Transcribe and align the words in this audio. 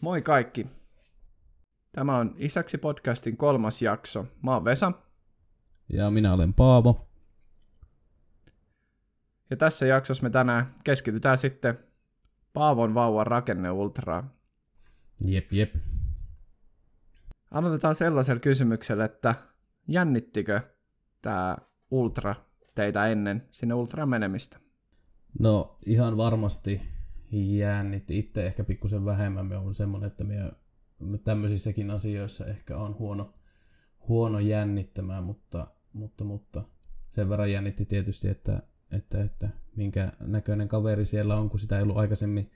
Moi 0.00 0.22
kaikki. 0.22 0.66
Tämä 1.92 2.16
on 2.16 2.34
Isäksi 2.36 2.78
podcastin 2.78 3.36
kolmas 3.36 3.82
jakso. 3.82 4.26
Mä 4.42 4.54
oon 4.54 4.64
Vesa. 4.64 4.92
Ja 5.88 6.10
minä 6.10 6.32
olen 6.32 6.54
Paavo. 6.54 7.08
Ja 9.50 9.56
tässä 9.56 9.86
jaksossa 9.86 10.22
me 10.22 10.30
tänään 10.30 10.66
keskitytään 10.84 11.38
sitten 11.38 11.78
Paavon 12.52 12.94
vauvan 12.94 13.26
rakenne 13.26 13.70
ultraa. 13.70 14.41
Jep, 15.26 15.52
jep. 15.52 15.74
Aloitetaan 17.50 17.94
sellaisella 17.94 18.40
kysymyksellä, 18.40 19.04
että 19.04 19.34
jännittikö 19.88 20.60
tämä 21.22 21.56
ultra 21.90 22.34
teitä 22.74 23.06
ennen 23.06 23.48
sinne 23.50 23.74
ultra 23.74 24.06
menemistä? 24.06 24.58
No 25.38 25.78
ihan 25.86 26.16
varmasti 26.16 26.82
jännitti. 27.32 28.18
Itse 28.18 28.46
ehkä 28.46 28.64
pikkusen 28.64 29.04
vähemmän. 29.04 29.46
Me 29.46 29.56
on 29.56 29.74
semmoinen, 29.74 30.06
että 30.06 30.24
me, 30.24 30.52
me 31.00 31.18
tämmöisissäkin 31.18 31.90
asioissa 31.90 32.46
ehkä 32.46 32.76
on 32.76 32.98
huono, 32.98 33.34
huono 34.08 34.38
jännittämään, 34.38 35.24
mutta, 35.24 35.66
mutta, 35.92 36.24
mutta 36.24 36.64
sen 37.10 37.28
verran 37.28 37.52
jännitti 37.52 37.84
tietysti, 37.84 38.28
että, 38.28 38.62
että, 38.92 39.22
että 39.22 39.48
minkä 39.76 40.12
näköinen 40.20 40.68
kaveri 40.68 41.04
siellä 41.04 41.36
on, 41.36 41.48
kun 41.48 41.60
sitä 41.60 41.76
ei 41.76 41.82
ollut 41.82 41.96
aikaisemmin, 41.96 42.50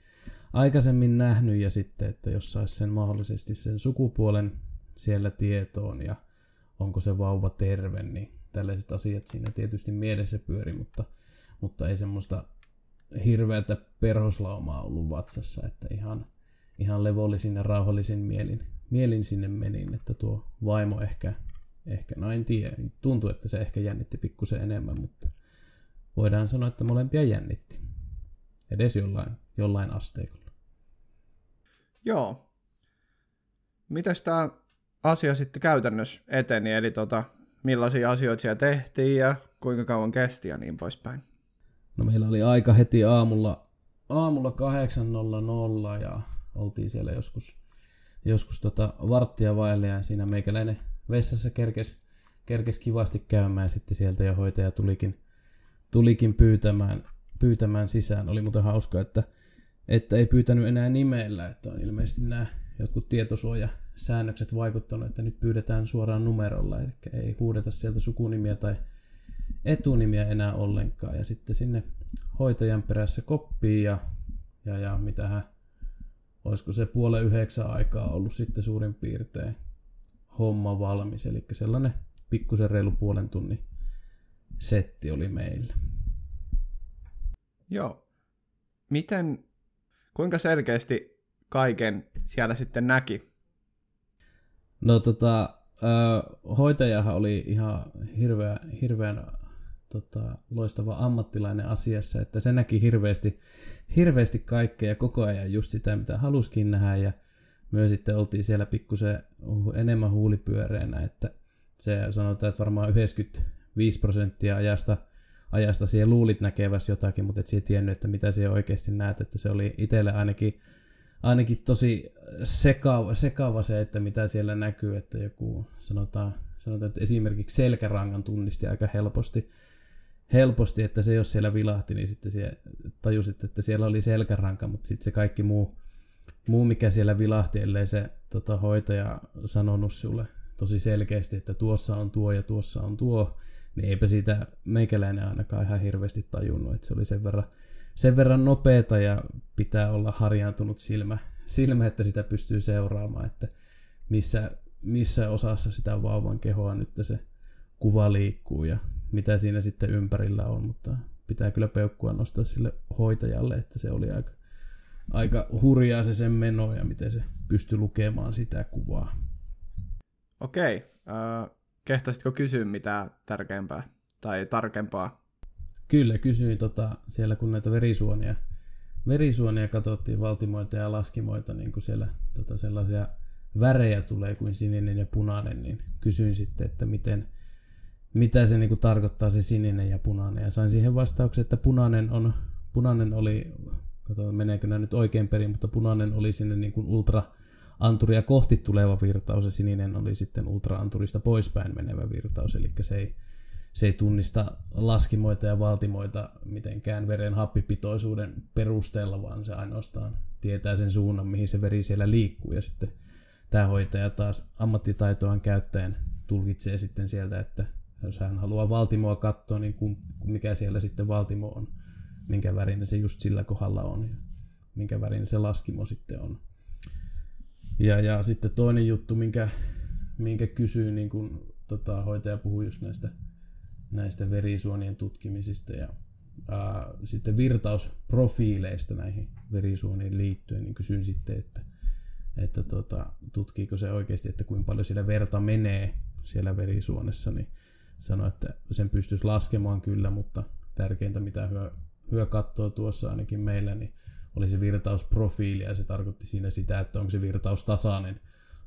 aikaisemmin 0.53 1.17
nähnyt 1.17 1.61
ja 1.61 1.69
sitten, 1.69 2.09
että 2.09 2.29
jos 2.29 2.51
saisi 2.51 2.75
sen 2.75 2.89
mahdollisesti 2.89 3.55
sen 3.55 3.79
sukupuolen 3.79 4.59
siellä 4.95 5.31
tietoon 5.31 6.05
ja 6.05 6.15
onko 6.79 6.99
se 6.99 7.17
vauva 7.17 7.49
terve, 7.49 8.03
niin 8.03 8.31
tällaiset 8.51 8.91
asiat 8.91 9.27
siinä 9.27 9.51
tietysti 9.51 9.91
mielessä 9.91 10.39
pyöri, 10.39 10.73
mutta, 10.73 11.03
mutta 11.61 11.89
ei 11.89 11.97
semmoista 11.97 12.43
hirveätä 13.25 13.77
perhoslaumaa 13.99 14.81
ollut 14.81 15.09
vatsassa, 15.09 15.67
että 15.67 15.87
ihan, 15.91 16.25
ihan 16.79 17.03
levollisin 17.03 17.55
ja 17.55 17.63
rauhallisin 17.63 18.19
mielin, 18.19 18.63
mielin 18.89 19.23
sinne 19.23 19.47
menin, 19.47 19.93
että 19.93 20.13
tuo 20.13 20.51
vaimo 20.65 21.01
ehkä, 21.01 21.33
ehkä 21.85 22.15
en 22.33 22.45
tiedä, 22.45 22.75
tuntuu, 23.01 23.29
että 23.29 23.47
se 23.47 23.57
ehkä 23.57 23.79
jännitti 23.79 24.17
pikkusen 24.17 24.61
enemmän, 24.61 25.01
mutta 25.01 25.29
voidaan 26.17 26.47
sanoa, 26.47 26.69
että 26.69 26.83
molempia 26.83 27.23
jännitti. 27.23 27.79
Edes 28.71 28.95
jollain, 28.95 29.31
jollain 29.57 29.93
asteikolla. 29.93 30.51
Joo. 32.05 32.51
Mitäs 33.89 34.21
tämä 34.21 34.49
asia 35.03 35.35
sitten 35.35 35.61
käytännössä 35.61 36.21
eteni, 36.27 36.73
eli 36.73 36.91
tota, 36.91 37.23
millaisia 37.63 38.11
asioita 38.11 38.41
siellä 38.41 38.55
tehtiin 38.55 39.17
ja 39.17 39.35
kuinka 39.59 39.85
kauan 39.85 40.11
kesti 40.11 40.47
ja 40.47 40.57
niin 40.57 40.77
poispäin? 40.77 41.23
No 41.97 42.05
meillä 42.05 42.27
oli 42.27 42.41
aika 42.41 42.73
heti 42.73 43.03
aamulla, 43.03 43.67
aamulla 44.09 44.49
8.00 45.97 46.01
ja 46.01 46.19
oltiin 46.55 46.89
siellä 46.89 47.11
joskus, 47.11 47.57
joskus 48.25 48.59
tota 48.59 48.93
varttia 49.09 49.55
vaille 49.55 49.87
ja 49.87 50.01
siinä 50.01 50.25
meikäläinen 50.25 50.77
vessassa 51.09 51.49
kerkes, 51.49 52.01
kerkes 52.45 52.79
kivasti 52.79 53.19
käymään 53.19 53.65
ja 53.65 53.69
sitten 53.69 53.97
sieltä 53.97 54.23
ja 54.23 54.35
hoitaja 54.35 54.71
tulikin, 54.71 55.19
tulikin 55.91 56.33
pyytämään, 56.33 57.03
pyytämään 57.39 57.87
sisään. 57.87 58.29
Oli 58.29 58.41
muuten 58.41 58.63
hauska, 58.63 59.01
että, 59.01 59.23
että 59.87 60.15
ei 60.15 60.25
pyytänyt 60.25 60.67
enää 60.67 60.89
nimellä, 60.89 61.47
että 61.47 61.69
on 61.69 61.81
ilmeisesti 61.81 62.21
nämä 62.21 62.45
jotkut 62.79 63.09
tietosuojasäännökset 63.09 64.55
vaikuttanut, 64.55 65.07
että 65.07 65.21
nyt 65.21 65.39
pyydetään 65.39 65.87
suoraan 65.87 66.25
numerolla, 66.25 66.79
eli 66.79 66.89
ei 67.13 67.35
huudeta 67.39 67.71
sieltä 67.71 67.99
sukunimiä 67.99 68.55
tai 68.55 68.75
etunimiä 69.65 70.27
enää 70.27 70.53
ollenkaan. 70.53 71.15
Ja 71.15 71.25
sitten 71.25 71.55
sinne 71.55 71.83
hoitajan 72.39 72.83
perässä 72.83 73.21
koppiin 73.21 73.83
ja, 73.83 73.97
ja, 74.65 74.77
ja 74.77 74.97
mitähän, 74.97 75.43
olisiko 76.45 76.71
se 76.71 76.85
puolen 76.85 77.23
yhdeksän 77.23 77.67
aikaa 77.67 78.11
ollut 78.11 78.33
sitten 78.33 78.63
suurin 78.63 78.93
piirtein 78.93 79.55
homma 80.39 80.79
valmis. 80.79 81.25
Eli 81.25 81.45
sellainen 81.51 81.93
pikkusen 82.29 82.69
reilu 82.69 82.91
puolen 82.91 83.29
tunnin 83.29 83.59
setti 84.57 85.11
oli 85.11 85.27
meillä. 85.27 85.73
Joo. 87.69 88.07
Miten, 88.89 89.45
kuinka 90.17 90.37
selkeästi 90.37 91.21
kaiken 91.49 92.07
siellä 92.25 92.55
sitten 92.55 92.87
näki? 92.87 93.33
No 94.81 94.99
tota, 94.99 95.59
hoitajahan 96.57 97.15
oli 97.15 97.43
ihan 97.47 97.83
hirveä, 98.17 98.57
hirveän 98.81 99.27
tota, 99.89 100.37
loistava 100.49 100.95
ammattilainen 100.99 101.65
asiassa, 101.65 102.21
että 102.21 102.39
se 102.39 102.51
näki 102.51 102.81
hirveästi, 102.81 103.39
hirveästi 103.95 104.39
kaikkea 104.39 104.95
koko 104.95 105.23
ajan 105.23 105.53
just 105.53 105.69
sitä, 105.69 105.95
mitä 105.95 106.17
haluskin 106.17 106.71
nähdä 106.71 106.95
ja 106.95 107.11
myös 107.71 107.91
sitten 107.91 108.17
oltiin 108.17 108.43
siellä 108.43 108.65
pikkusen 108.65 109.23
enemmän 109.75 110.11
huulipyöreänä, 110.11 110.99
että 110.99 111.31
se 111.77 112.07
sanotaan, 112.09 112.49
että 112.49 112.59
varmaan 112.59 112.89
95 112.89 113.99
prosenttia 113.99 114.55
ajasta, 114.55 114.97
ajasta. 115.51 115.85
Siihen 115.85 116.09
luulit 116.09 116.41
näkevässä 116.41 116.91
jotakin, 116.91 117.25
mutta 117.25 117.39
et 117.39 117.47
siihen 117.47 117.63
tiennyt, 117.63 117.91
että 117.91 118.07
mitä 118.07 118.31
siellä 118.31 118.53
oikeasti 118.53 118.91
näet, 118.91 119.21
että 119.21 119.37
se 119.37 119.49
oli 119.49 119.73
itselle 119.77 120.11
ainakin, 120.11 120.59
ainakin 121.23 121.57
tosi 121.57 122.13
sekava, 122.43 123.13
sekava 123.13 123.63
se, 123.63 123.81
että 123.81 123.99
mitä 123.99 124.27
siellä 124.27 124.55
näkyy, 124.55 124.97
että 124.97 125.17
joku 125.17 125.65
sanotaan, 125.77 126.33
sanotaan 126.57 126.89
että 126.89 127.01
esimerkiksi 127.01 127.55
selkärangan 127.55 128.23
tunnisti 128.23 128.67
aika 128.67 128.87
helposti, 128.93 129.47
helposti, 130.33 130.83
että 130.83 131.01
se 131.01 131.13
jos 131.13 131.31
siellä 131.31 131.53
vilahti, 131.53 131.93
niin 131.93 132.07
sitten 132.07 132.31
sie, 132.31 132.57
tajusit, 133.01 133.43
että 133.43 133.61
siellä 133.61 133.85
oli 133.85 134.01
selkäranka, 134.01 134.67
mutta 134.67 134.87
sitten 134.87 135.03
se 135.03 135.11
kaikki 135.11 135.43
muu, 135.43 135.75
muu, 136.47 136.65
mikä 136.65 136.91
siellä 136.91 137.17
vilahti, 137.17 137.59
ellei 137.59 137.87
se 137.87 138.09
tota, 138.29 138.57
hoitaja 138.57 139.21
sanonut 139.45 139.93
sulle 139.93 140.25
tosi 140.57 140.79
selkeästi, 140.79 141.35
että 141.35 141.53
tuossa 141.53 141.95
on 141.95 142.11
tuo 142.11 142.31
ja 142.31 142.43
tuossa 142.43 142.81
on 142.81 142.97
tuo, 142.97 143.37
niin 143.77 143.89
eipä 143.89 144.07
siitä 144.07 144.47
meikäläinen 144.67 145.27
ainakaan 145.27 145.63
ihan 145.63 145.79
hirveästi 145.79 146.27
tajunnut, 146.31 146.75
että 146.75 146.87
se 146.87 146.93
oli 146.93 147.05
sen 147.05 147.23
verran, 147.23 147.43
sen 147.95 148.15
verran 148.15 148.45
nopeeta 148.45 148.97
ja 148.97 149.23
pitää 149.55 149.91
olla 149.91 150.11
harjaantunut 150.11 150.79
silmä, 150.79 151.17
silmä, 151.45 151.85
että 151.87 152.03
sitä 152.03 152.23
pystyy 152.23 152.61
seuraamaan, 152.61 153.25
että 153.25 153.47
missä, 154.09 154.51
missä 154.83 155.29
osassa 155.29 155.71
sitä 155.71 156.01
vauvan 156.01 156.39
kehoa 156.39 156.75
nyt 156.75 156.89
se 157.01 157.19
kuva 157.79 158.13
liikkuu 158.13 158.63
ja 158.63 158.77
mitä 159.11 159.37
siinä 159.37 159.61
sitten 159.61 159.89
ympärillä 159.89 160.45
on, 160.45 160.63
mutta 160.63 160.97
pitää 161.27 161.51
kyllä 161.51 161.67
peukkua 161.67 162.13
nostaa 162.13 162.43
sille 162.43 162.73
hoitajalle, 162.97 163.55
että 163.55 163.79
se 163.79 163.91
oli 163.91 164.11
aika, 164.11 164.31
aika 165.11 165.47
hurjaa 165.61 166.03
se 166.03 166.13
sen 166.13 166.31
meno 166.31 166.73
ja 166.73 166.83
miten 166.83 167.11
se 167.11 167.23
pystyi 167.47 167.77
lukemaan 167.77 168.33
sitä 168.33 168.63
kuvaa. 168.63 169.15
Okei. 170.39 170.83
Äh, 171.07 171.56
kehtaisitko 171.87 172.31
kysyä 172.31 172.65
mitä 172.65 173.09
tärkeämpää 173.25 173.89
tai 174.21 174.45
tarkempaa? 174.45 175.27
Kyllä, 175.87 176.17
kysyin 176.17 176.57
tota, 176.57 176.95
siellä 177.09 177.35
kun 177.35 177.51
näitä 177.51 177.71
verisuonia, 177.71 178.35
verisuonia 179.07 179.67
katsottiin, 179.67 180.19
valtimoita 180.19 180.75
ja 180.75 180.91
laskimoita, 180.91 181.53
niin 181.53 181.71
kuin 181.71 181.83
siellä 181.83 182.07
tota, 182.33 182.57
sellaisia 182.57 183.07
värejä 183.59 184.01
tulee 184.01 184.35
kuin 184.35 184.53
sininen 184.53 184.97
ja 184.97 185.05
punainen, 185.05 185.63
niin 185.63 185.81
kysyin 185.99 186.35
sitten, 186.35 186.65
että 186.65 186.85
miten, 186.85 187.27
mitä 188.13 188.45
se 188.45 188.57
niinku 188.57 188.75
tarkoittaa 188.75 189.29
se 189.29 189.41
sininen 189.41 189.89
ja 189.89 189.99
punainen. 189.99 190.43
Ja 190.43 190.51
sain 190.51 190.69
siihen 190.69 190.95
vastauksen, 190.95 191.41
että 191.41 191.57
punainen, 191.57 192.11
on, 192.11 192.33
punainen 192.73 193.13
oli, 193.13 193.53
katsotaan 194.03 194.35
meneekö 194.35 194.67
nämä 194.67 194.79
nyt 194.79 194.93
oikein 194.93 195.27
perin, 195.27 195.49
mutta 195.49 195.67
punainen 195.67 196.13
oli 196.13 196.31
sinne 196.31 196.55
niinku 196.55 196.83
ultra 196.87 197.23
anturia 197.79 198.21
kohti 198.21 198.57
tuleva 198.57 198.97
virtaus 199.01 199.45
ja 199.45 199.51
sininen 199.51 199.95
oli 199.95 200.15
sitten 200.15 200.47
ultra-anturista 200.47 201.19
poispäin 201.19 201.75
menevä 201.75 202.09
virtaus, 202.09 202.55
eli 202.55 202.71
se 202.81 202.97
ei, 202.97 203.15
se 203.73 203.85
ei 203.85 203.93
tunnista 203.93 204.57
laskimoita 204.75 205.45
ja 205.45 205.59
valtimoita 205.59 206.29
mitenkään 206.45 207.07
veren 207.07 207.33
happipitoisuuden 207.33 208.43
perusteella, 208.55 209.21
vaan 209.21 209.45
se 209.45 209.53
ainoastaan 209.53 210.17
tietää 210.41 210.75
sen 210.75 210.91
suunnan, 210.91 211.27
mihin 211.27 211.47
se 211.47 211.61
veri 211.61 211.83
siellä 211.83 212.11
liikkuu. 212.11 212.53
Ja 212.53 212.61
sitten 212.61 212.93
tämä 213.49 213.67
hoitaja 213.67 214.09
taas 214.09 214.49
ammattitaitoaan 214.59 215.41
käyttäen 215.41 215.97
tulkitsee 216.27 216.77
sitten 216.77 217.07
sieltä, 217.07 217.39
että 217.39 217.65
jos 218.01 218.19
hän 218.19 218.37
haluaa 218.37 218.69
Valtimoa 218.69 219.15
katsoa, 219.15 219.59
niin 219.59 219.75
mikä 220.23 220.55
siellä 220.55 220.79
sitten 220.79 221.07
Valtimo 221.07 221.47
on, 221.47 221.67
minkä 222.27 222.55
värinen 222.55 222.87
se 222.87 222.97
just 222.97 223.21
sillä 223.21 223.43
kohdalla 223.43 223.83
on 223.83 224.03
ja 224.03 224.15
minkä 224.75 225.01
värinen 225.01 225.27
se 225.27 225.37
laskimo 225.37 225.85
sitten 225.85 226.21
on. 226.21 226.39
Ja, 227.79 227.99
ja 227.99 228.23
sitten 228.23 228.51
toinen 228.51 228.87
juttu, 228.87 229.15
minkä, 229.15 229.49
minkä 230.17 230.47
kysyy, 230.47 230.91
niin 230.91 231.09
kun 231.09 231.53
tota, 231.67 232.01
hoitaja 232.01 232.37
puhui 232.37 232.65
just 232.65 232.81
näistä, 232.81 233.09
näistä 233.91 234.29
verisuonien 234.29 234.95
tutkimisista 234.95 235.73
ja 235.73 235.89
ää, 236.47 236.93
sitten 237.03 237.37
virtausprofiileista 237.37 238.93
näihin 238.93 239.29
verisuoniin 239.51 240.17
liittyen, 240.17 240.63
niin 240.63 240.73
kysyn 240.73 241.05
sitten, 241.05 241.37
että, 241.39 241.61
että 242.37 242.63
tota, 242.63 243.13
tutkiiko 243.33 243.77
se 243.77 243.91
oikeasti, 243.91 244.29
että 244.29 244.43
kuinka 244.43 244.65
paljon 244.65 244.85
siellä 244.85 245.07
verta 245.07 245.39
menee 245.39 245.93
siellä 246.23 246.57
verisuonessa, 246.57 247.31
niin 247.31 247.47
sanoi, 247.97 248.27
että 248.27 248.47
sen 248.71 248.89
pystyisi 248.89 249.25
laskemaan 249.25 249.81
kyllä, 249.81 250.09
mutta 250.09 250.43
tärkeintä 250.75 251.19
mitä 251.19 251.47
hyö, 251.47 251.71
hyö 252.11 252.25
katsoo 252.25 252.69
tuossa 252.69 253.09
ainakin 253.09 253.39
meillä, 253.39 253.75
niin 253.75 253.93
oli 254.37 254.49
se 254.49 254.59
virtausprofiili 254.59 255.63
ja 255.63 255.75
se 255.75 255.83
tarkoitti 255.83 256.25
siinä 256.25 256.49
sitä, 256.49 256.79
että 256.79 256.99
onko 256.99 257.09
se 257.09 257.21
virtaus 257.21 257.63
tasainen, 257.63 258.19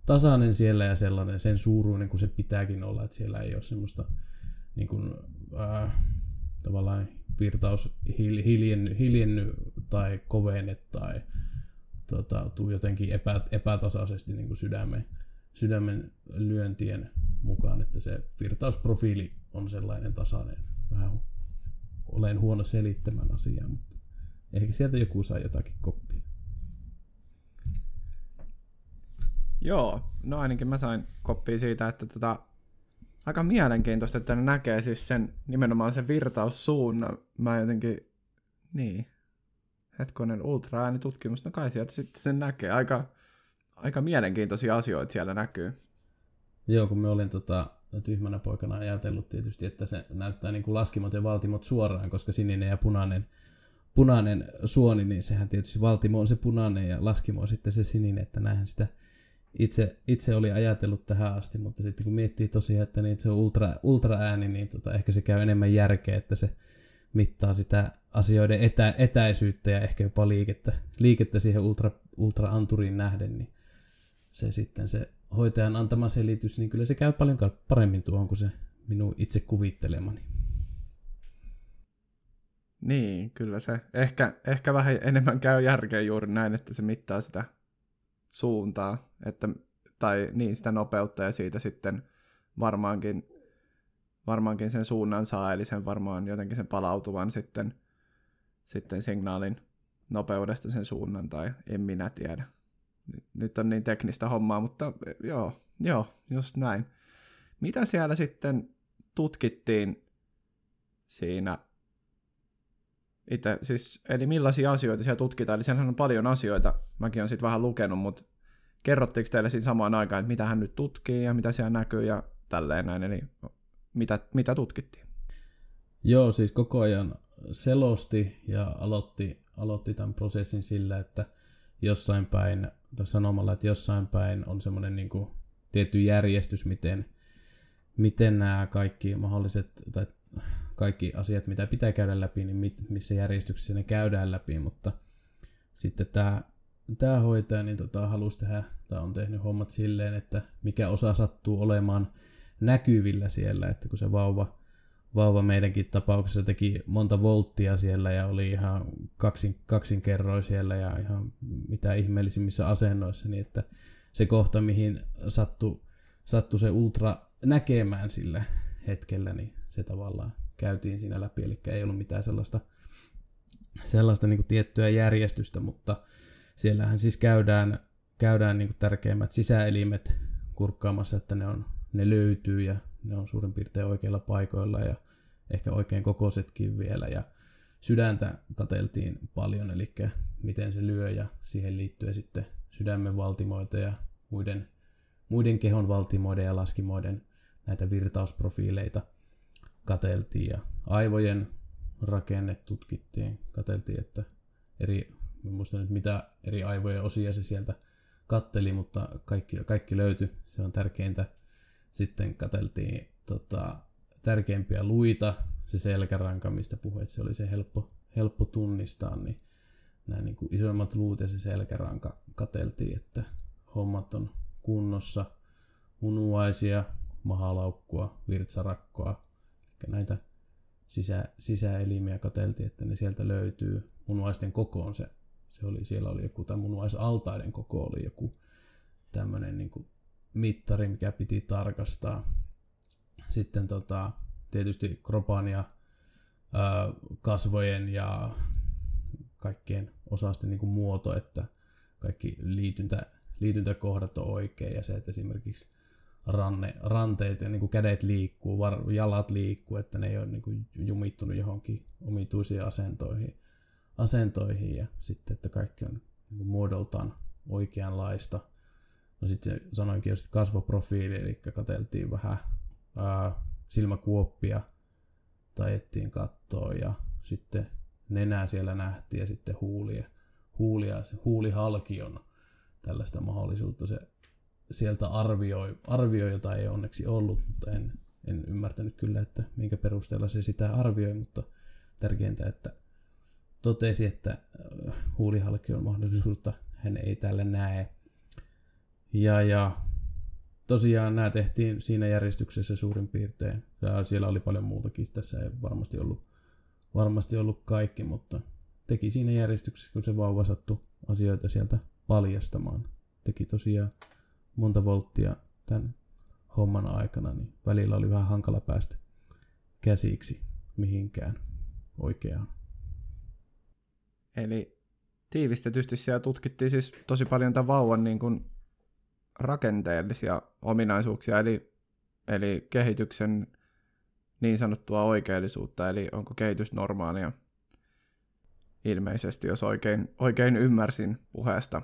tasainen 0.07 0.55
siellä 0.55 0.85
ja 0.85 0.97
sellainen 0.97 1.41
sen 1.41 1.59
suuruinen 1.59 2.09
kuin 2.09 2.21
se 2.21 2.27
pitääkin 2.27 2.85
olla, 2.85 3.05
että 3.05 3.17
siellä 3.17 3.41
ei 3.41 3.55
ole 3.55 3.63
semmoista 3.63 4.05
niin 4.77 4.89
kuin, 4.89 5.15
äh, 5.61 5.95
tavallaan 6.63 7.09
virtaus 7.41 7.99
hiljenny, 8.19 8.99
hiljenny 8.99 9.55
tai 9.91 10.21
kovene 10.29 10.75
tai 10.75 11.21
tota, 12.07 12.51
tuu 12.55 12.71
jotenkin 12.71 13.13
epä, 13.13 13.41
epätasaisesti 13.53 14.33
niin 14.33 14.47
kuin 14.47 14.57
sydämen, 14.57 15.05
sydämen 15.53 16.13
lyöntien 16.35 17.11
mukaan, 17.43 17.81
että 17.81 18.01
se 18.01 18.25
virtausprofiili 18.41 19.33
on 19.53 19.69
sellainen 19.69 20.13
tasainen. 20.13 20.57
Vähän 20.91 21.21
olen 22.07 22.41
huono 22.41 22.65
selittämään 22.65 23.35
asiaa, 23.35 23.69
mutta 23.69 23.97
ehkä 24.53 24.73
sieltä 24.73 24.99
joku 24.99 25.23
saa 25.23 25.39
jotakin 25.39 25.75
koppia. 25.81 26.21
Joo, 29.61 30.01
no 30.23 30.39
ainakin 30.39 30.69
mä 30.69 30.79
sain 30.79 31.05
koppia 31.23 31.59
siitä, 31.59 31.89
että 31.89 32.07
tota, 32.07 32.39
aika 33.27 33.43
mielenkiintoista, 33.43 34.19
että 34.19 34.37
ne 34.37 34.43
näkee 34.43 34.83
siis 34.83 35.09
sen 35.09 35.35
nimenomaan 35.47 35.93
sen 35.93 36.09
virtaussuunnan. 36.09 37.19
Mä 37.39 37.61
jotenkin, 37.61 37.99
niin, 38.73 39.07
hetkonen 39.99 40.43
ultraäänitutkimus, 40.43 41.45
no 41.45 41.51
kai 41.51 41.71
sieltä 41.71 41.93
sitten 41.93 42.23
sen 42.23 42.39
näkee. 42.39 42.71
Aika, 42.71 43.05
aika 43.77 44.01
mielenkiintoisia 44.01 44.77
asioita 44.77 45.13
siellä 45.13 45.35
näkyy. 45.35 45.73
Joo, 46.67 46.87
kun 46.87 46.99
me 46.99 47.09
olin 47.09 47.29
tota, 47.29 47.67
tyhmänä 48.05 48.39
poikana 48.39 48.75
ajatellut 48.75 49.29
tietysti, 49.29 49.67
että 49.67 49.87
se 49.87 50.07
näyttää 50.11 50.53
niin 50.53 50.63
kuin 50.63 50.75
laskimot 50.75 51.13
ja 51.13 51.23
valtimot 51.23 51.65
suoraan, 51.65 52.11
koska 52.11 52.33
sininen 52.33 52.69
ja 52.69 52.77
punainen, 52.77 53.27
punainen 53.95 54.45
suoni, 54.65 55.05
niin 55.05 55.23
sehän 55.23 55.49
tietysti 55.49 55.81
valtimo 55.81 56.21
on 56.21 56.27
se 56.27 56.37
punainen 56.37 56.89
ja 56.89 57.05
laskimo 57.05 57.41
on 57.41 57.49
sitten 57.49 57.73
se 57.73 57.85
sininen, 57.85 58.23
että 58.23 58.41
näinhän 58.41 58.67
sitä 58.67 58.87
itse, 59.59 59.97
itse 60.09 60.35
oli 60.35 60.51
ajatellut 60.51 61.07
tähän 61.07 61.35
asti, 61.35 61.59
mutta 61.59 61.83
sitten 61.83 62.05
kun 62.05 62.15
miettii 62.15 62.49
tosiaan, 62.49 62.83
että 62.83 63.03
niin 63.03 63.19
se 63.19 63.31
on 63.31 63.37
ultra, 63.37 63.75
ultraääni, 63.83 64.49
niin 64.49 64.69
tota, 64.69 64.95
ehkä 64.95 65.13
se 65.13 65.23
käy 65.23 65.43
enemmän 65.43 65.75
järkeä, 65.75 66.17
että 66.17 66.35
se 66.35 66.51
mittaa 67.13 67.55
sitä 67.55 67.93
asioiden 68.15 68.61
etä, 68.61 68.95
etäisyyttä 68.99 69.71
ja 69.71 69.81
ehkä 69.81 70.05
jopa 70.05 70.29
liikettä, 70.29 70.73
liikettä 70.99 71.41
siihen 71.41 71.63
ultra, 71.63 71.91
ultra-anturiin 72.17 72.97
nähden, 72.97 73.39
niin 73.39 73.53
se 74.33 74.53
sitten 74.53 74.89
se 74.89 75.09
hoitajan 75.37 75.77
antama 75.77 76.09
selitys, 76.09 76.59
niin 76.59 76.71
kyllä 76.71 76.85
se 76.85 76.95
käy 76.95 77.13
paljon 77.13 77.39
paremmin 77.69 78.03
tuohon 78.03 78.29
kuin 78.29 78.39
se 78.39 78.51
minun 78.89 79.15
itse 79.19 79.41
kuvittelemani. 79.41 80.21
Niin, 82.81 83.31
kyllä 83.31 83.61
se 83.61 83.81
ehkä, 83.95 84.33
ehkä 84.47 84.75
vähän 84.75 84.99
enemmän 85.03 85.41
käy 85.41 85.63
järkeä 85.63 86.01
juuri 86.01 86.27
näin, 86.27 86.55
että 86.55 86.75
se 86.75 86.83
mittaa 86.83 87.21
sitä 87.21 87.45
suuntaa, 88.31 89.11
että, 89.27 89.49
tai 89.99 90.31
niin 90.33 90.57
sitä 90.57 90.73
nopeutta 90.73 91.23
ja 91.23 91.33
siitä 91.33 91.59
sitten 91.59 92.03
varmaankin, 92.59 93.29
varmaankin 94.27 94.71
sen 94.71 94.85
suunnan 94.85 95.27
saa, 95.27 95.53
eli 95.53 95.65
sen 95.65 95.85
varmaan 95.85 96.27
jotenkin 96.27 96.57
sen 96.57 96.67
palautuvan 96.67 97.31
sitten, 97.31 97.75
sitten 98.65 99.03
signaalin 99.03 99.57
nopeudesta 100.11 100.71
sen 100.71 100.85
suunnan, 100.85 101.29
tai 101.29 101.51
en 101.71 101.81
minä 101.81 102.11
tiedä. 102.11 102.45
Nyt 103.35 103.59
on 103.59 103.69
niin 103.69 103.85
teknistä 103.85 104.29
hommaa, 104.29 104.61
mutta 104.61 104.93
joo, 105.25 105.63
joo, 105.81 106.07
just 106.31 106.57
näin. 106.57 106.87
Mitä 107.61 107.85
siellä 107.85 108.15
sitten 108.15 108.69
tutkittiin 109.15 110.05
siinä 111.07 111.59
itse, 113.31 113.59
siis, 113.63 114.05
eli 114.09 114.27
millaisia 114.27 114.73
asioita 114.73 115.03
siellä 115.03 115.17
tutkitaan, 115.19 115.57
eli 115.57 115.65
siellä 115.65 115.83
on 115.83 115.95
paljon 115.95 116.27
asioita, 116.27 116.75
mäkin 116.99 117.23
olen 117.23 117.29
sitten 117.29 117.47
vähän 117.47 117.63
lukenut, 117.63 117.99
mutta 117.99 118.23
kerrottiinko 118.83 119.29
teille 119.31 119.51
siinä 119.51 119.65
samaan 119.65 119.95
aikaan, 119.95 120.21
että 120.21 120.29
mitä 120.29 120.45
hän 120.45 120.61
nyt 120.61 120.75
tutkii 120.75 121.25
ja 121.25 121.35
mitä 121.35 121.53
siellä 121.53 121.71
näkyy 121.71 122.05
ja 122.05 122.23
tälleen 122.49 122.87
näin, 122.87 123.03
eli 123.03 123.21
mitä, 123.95 124.19
mitä 124.35 124.55
tutkittiin? 124.55 125.07
Joo, 126.05 126.33
siis 126.33 126.53
koko 126.53 126.81
ajan 126.81 127.15
selosti 127.53 128.41
ja 128.49 128.75
aloitti, 128.79 129.45
aloitti 129.57 129.95
tämän 129.95 130.15
prosessin 130.15 130.63
sillä, 130.63 130.99
että 130.99 131.27
jossain 131.83 132.27
päin, 132.27 132.69
tai 132.97 133.07
sanomalla, 133.07 133.53
että 133.53 133.67
jossain 133.67 134.07
päin 134.07 134.49
on 134.49 134.61
semmoinen 134.61 134.97
niin 134.97 135.11
tietty 135.73 136.01
järjestys, 136.01 136.67
miten, 136.67 137.07
miten 137.97 138.39
nämä 138.39 138.67
kaikki 138.71 139.15
mahdolliset, 139.17 139.71
tai 139.93 140.07
kaikki 140.81 141.13
asiat, 141.17 141.47
mitä 141.47 141.67
pitää 141.67 141.93
käydä 141.93 142.21
läpi, 142.21 142.45
niin 142.45 142.75
missä 142.89 143.15
järjestyksessä 143.15 143.75
ne 143.75 143.83
käydään 143.83 144.31
läpi, 144.31 144.59
mutta 144.59 144.93
sitten 145.75 146.07
tämä, 146.07 146.43
tämä 146.99 147.19
hoitaja 147.19 147.63
niin 147.63 147.77
tota, 147.77 148.09
halusi 148.09 148.39
tehdä, 148.39 148.65
tai 148.89 148.99
on 148.99 149.13
tehnyt 149.13 149.45
hommat 149.45 149.71
silleen, 149.71 150.15
että 150.15 150.43
mikä 150.63 150.89
osa 150.89 151.15
sattuu 151.15 151.63
olemaan 151.63 152.13
näkyvillä 152.61 153.29
siellä, 153.29 153.69
että 153.69 153.89
kun 153.89 153.99
se 153.99 154.13
vauva, 154.13 154.59
vauva 155.15 155.43
meidänkin 155.43 155.87
tapauksessa 155.91 156.43
teki 156.43 156.83
monta 156.87 157.23
volttia 157.23 157.77
siellä 157.77 158.13
ja 158.13 158.27
oli 158.27 158.51
ihan 158.51 158.85
kaksin, 159.17 159.59
kaksinkerroin 159.67 160.43
siellä 160.43 160.77
ja 160.77 160.99
ihan 160.99 161.33
mitä 161.69 161.95
ihmeellisimmissä 161.95 162.69
asennoissa, 162.69 163.29
niin 163.29 163.41
että 163.41 163.63
se 164.13 164.27
kohta, 164.27 164.61
mihin 164.61 165.01
sattui, 165.29 165.81
sattu 166.25 166.59
se 166.59 166.71
ultra 166.71 167.17
näkemään 167.45 168.11
sillä 168.11 168.43
hetkellä, 168.87 169.33
niin 169.33 169.55
se 169.69 169.83
tavallaan 169.83 170.33
käytiin 170.61 170.99
siinä 170.99 171.21
läpi, 171.21 171.45
eli 171.45 171.61
ei 171.67 171.83
ollut 171.83 171.99
mitään 171.99 172.23
sellaista, 172.23 172.61
sellaista 173.85 174.27
niin 174.27 174.37
kuin 174.37 174.47
tiettyä 174.47 174.89
järjestystä, 174.89 175.61
mutta 175.61 176.03
siellähän 176.57 176.99
siis 176.99 177.17
käydään, 177.17 177.79
käydään 178.19 178.59
niin 178.59 178.69
kuin 178.69 178.79
tärkeimmät 178.79 179.33
sisäelimet 179.33 180.17
kurkkaamassa, 180.55 181.17
että 181.17 181.35
ne, 181.35 181.47
on, 181.47 181.65
ne 181.93 182.11
löytyy 182.11 182.63
ja 182.63 182.77
ne 183.05 183.17
on 183.17 183.29
suurin 183.29 183.53
piirtein 183.53 183.87
oikeilla 183.87 184.19
paikoilla 184.19 184.81
ja 184.81 184.95
ehkä 185.51 185.73
oikein 185.73 186.03
kokoisetkin 186.03 186.79
vielä. 186.79 187.07
Ja 187.07 187.23
sydäntä 187.81 188.35
kateltiin 188.55 189.19
paljon, 189.35 189.71
eli 189.71 189.95
miten 190.43 190.73
se 190.73 190.87
lyö 190.87 191.11
ja 191.11 191.27
siihen 191.43 191.77
liittyen 191.77 192.15
sitten 192.15 192.47
sydämen 192.71 193.17
valtimoita 193.17 193.79
ja 193.79 193.93
muiden, 194.31 194.69
muiden 195.29 195.59
kehon 195.59 195.89
valtimoiden 195.89 196.45
ja 196.45 196.57
laskimoiden 196.57 197.23
näitä 197.67 197.91
virtausprofiileita– 197.91 199.01
kateltiin 199.85 200.51
ja 200.51 200.59
aivojen 200.87 201.47
rakenne 202.03 202.55
tutkittiin, 202.55 203.41
kateltiin, 203.53 204.01
että 204.01 204.25
eri, 204.81 205.11
en 205.47 205.53
muista 205.53 205.79
nyt 205.79 205.91
mitä 205.91 206.31
eri 206.45 206.63
aivojen 206.63 207.03
osia 207.03 207.33
se 207.33 207.43
sieltä 207.43 207.75
katteli, 208.27 208.73
mutta 208.73 209.09
kaikki, 209.25 209.57
kaikki 209.57 209.97
löytyi, 209.97 210.31
se 210.47 210.63
on 210.63 210.73
tärkeintä. 210.73 211.25
Sitten 211.93 212.35
kateltiin 212.35 213.09
tota, 213.27 213.77
tärkeimpiä 214.23 214.85
luita, 214.85 215.35
se 215.67 215.79
selkäranka, 215.79 216.51
mistä 216.51 216.77
puhuit, 216.77 217.09
se 217.09 217.23
oli 217.23 217.35
se 217.35 217.51
helppo, 217.51 217.89
helppo 218.17 218.45
tunnistaa, 218.45 219.17
niin 219.17 219.37
nämä 220.07 220.23
niin 220.23 220.37
kuin 220.37 220.55
isoimmat 220.55 220.95
luut 220.95 221.21
ja 221.21 221.29
se 221.29 221.39
selkäranka 221.39 222.17
kateltiin, 222.35 222.97
että 222.97 223.23
hommat 223.75 224.15
on 224.15 224.31
kunnossa, 224.63 225.25
munuaisia, 226.01 226.85
mahalaukkua, 227.25 228.23
virtsarakkoa, 228.29 229.23
näitä 229.87 230.19
sisä, 230.87 231.25
sisäelimiä 231.39 232.19
kateltiin, 232.19 232.67
että 232.67 232.85
ne 232.85 232.97
sieltä 232.97 233.29
löytyy. 233.29 233.87
Munuaisten 234.07 234.53
kokoon 234.53 234.95
se, 234.95 235.11
se 235.49 235.67
oli, 235.67 235.85
siellä 235.85 236.11
oli 236.11 236.23
joku, 236.23 236.45
tai 236.45 236.57
munuaisaltaiden 236.57 237.53
koko 237.53 237.85
oli 237.85 238.05
joku 238.05 238.33
tämmöinen 239.13 239.59
niin 239.59 239.71
mittari, 240.35 240.89
mikä 240.89 241.13
piti 241.13 241.41
tarkastaa. 241.41 242.29
Sitten 243.29 243.67
tota, 243.67 244.11
tietysti 244.51 245.01
kropan 245.03 245.49
ja 245.49 245.65
ää, 246.53 246.93
kasvojen 247.23 247.89
ja 247.89 248.31
kaikkien 249.37 249.93
osasten 250.11 250.51
niin 250.51 250.61
kuin 250.61 250.71
muoto, 250.71 251.17
että 251.17 251.45
kaikki 251.99 252.37
liityntä, 252.43 253.07
liityntäkohdat 253.41 254.19
on 254.19 254.31
oikein 254.31 254.75
ja 254.75 254.83
se, 254.83 254.95
että 254.95 255.11
esimerkiksi 255.11 255.67
ranne, 256.27 256.75
ranteet 256.81 257.41
ja 257.41 257.49
niin 257.49 257.61
kuin 257.61 257.71
kädet 257.71 258.03
liikkuu, 258.03 258.59
var, 258.59 258.93
jalat 258.93 259.31
liikkuu, 259.31 259.77
että 259.77 259.99
ne 259.99 260.07
ei 260.07 260.19
ole 260.19 260.27
niin 260.27 260.43
kuin 260.43 260.67
jumittunut 260.75 261.37
johonkin 261.37 261.87
omituisiin 262.01 262.65
asentoihin, 262.65 263.41
asentoihin 263.99 264.77
ja 264.77 264.87
sitten, 265.01 265.35
että 265.35 265.49
kaikki 265.49 265.85
on 265.85 265.93
niin 266.31 266.39
kuin 266.39 266.49
muodoltaan 266.49 267.15
oikeanlaista. 267.49 268.41
No 269.21 269.29
sitten 269.29 269.61
sanoinkin 269.73 270.11
jo 270.11 270.17
sit 270.17 270.31
kasvoprofiili, 270.31 271.17
eli 271.17 271.35
katseltiin 271.35 272.11
vähän 272.11 272.37
ää, 272.97 273.43
silmäkuoppia, 273.69 274.61
tajettiin 275.55 276.11
kattoa 276.11 276.73
ja 276.73 276.93
sitten 277.23 277.71
nenää 278.09 278.47
siellä 278.47 278.75
nähtiin 278.75 279.21
ja 279.21 279.27
sitten 279.27 279.57
huulia, 279.61 280.07
huulia 280.59 281.03
se 281.03 281.17
huulihalki 281.25 282.03
on 282.03 282.21
tällaista 282.83 283.21
mahdollisuutta 283.21 283.87
se 283.87 283.99
sieltä 284.71 285.07
arvioi, 285.07 285.79
arvioi, 285.87 286.31
jota 286.31 286.57
ei 286.57 286.69
onneksi 286.69 287.07
ollut, 287.07 287.45
mutta 287.49 287.71
en, 287.71 287.93
en 288.27 288.45
ymmärtänyt 288.49 288.97
kyllä, 288.97 289.21
että 289.21 289.43
minkä 289.57 289.77
perusteella 289.77 290.29
se 290.29 290.43
sitä 290.43 290.73
arvioi, 290.73 291.15
mutta 291.15 291.43
tärkeintä, 291.99 292.47
että 292.47 292.77
totesi, 293.63 294.05
että 294.05 294.31
äh, 294.31 294.95
huulihalki 295.19 295.75
on 295.75 295.85
mahdollisuutta, 295.85 296.53
hän 296.73 296.97
ei 296.97 297.17
tälle 297.17 297.45
näe. 297.45 297.89
Ja, 299.13 299.43
ja 299.43 299.77
tosiaan 300.67 301.17
nämä 301.17 301.31
tehtiin 301.31 301.81
siinä 301.81 302.07
järjestyksessä 302.07 302.77
suurin 302.77 303.09
piirtein. 303.09 303.65
Ja 303.83 304.05
siellä 304.05 304.29
oli 304.29 304.41
paljon 304.41 304.65
muutakin, 304.65 305.07
tässä 305.13 305.41
ei 305.41 305.51
varmasti 305.63 305.99
ollut, 305.99 306.29
varmasti 306.95 307.37
ollut 307.37 307.63
kaikki, 307.65 308.05
mutta 308.05 308.41
teki 308.87 309.11
siinä 309.11 309.33
järjestyksessä, 309.33 309.93
kun 309.93 310.03
se 310.03 310.17
vauva 310.17 310.45
sattui 310.45 310.81
asioita 311.09 311.49
sieltä 311.49 311.79
paljastamaan. 312.07 312.89
Teki 313.25 313.45
tosiaan 313.47 313.91
monta 314.57 314.85
volttia 314.85 315.37
tämän 315.67 315.95
homman 316.57 316.87
aikana, 316.87 317.33
niin 317.33 317.55
välillä 317.67 317.97
oli 317.97 318.11
vähän 318.11 318.29
hankala 318.29 318.61
päästä 318.61 318.97
käsiksi 319.81 320.41
mihinkään 320.77 321.39
oikeaan. 321.99 322.49
Eli 324.37 324.81
tiivistetysti 325.31 325.97
siellä 325.97 326.21
tutkittiin 326.21 326.71
siis 326.71 326.93
tosi 327.07 327.25
paljon 327.25 327.53
tämän 327.53 327.67
vauvan 327.67 328.05
niin 328.05 328.19
kuin 328.19 328.51
rakenteellisia 329.39 330.43
ominaisuuksia, 330.63 331.39
eli, 331.39 331.73
eli 332.29 332.67
kehityksen 332.71 333.47
niin 334.41 334.59
sanottua 334.59 335.03
oikeellisuutta, 335.03 335.89
eli 335.89 336.09
onko 336.13 336.35
kehitys 336.35 336.73
normaalia 336.73 337.33
ilmeisesti, 338.85 339.49
jos 339.49 339.63
oikein, 339.63 340.15
oikein 340.19 340.57
ymmärsin 340.57 341.19
puheesta. 341.33 341.83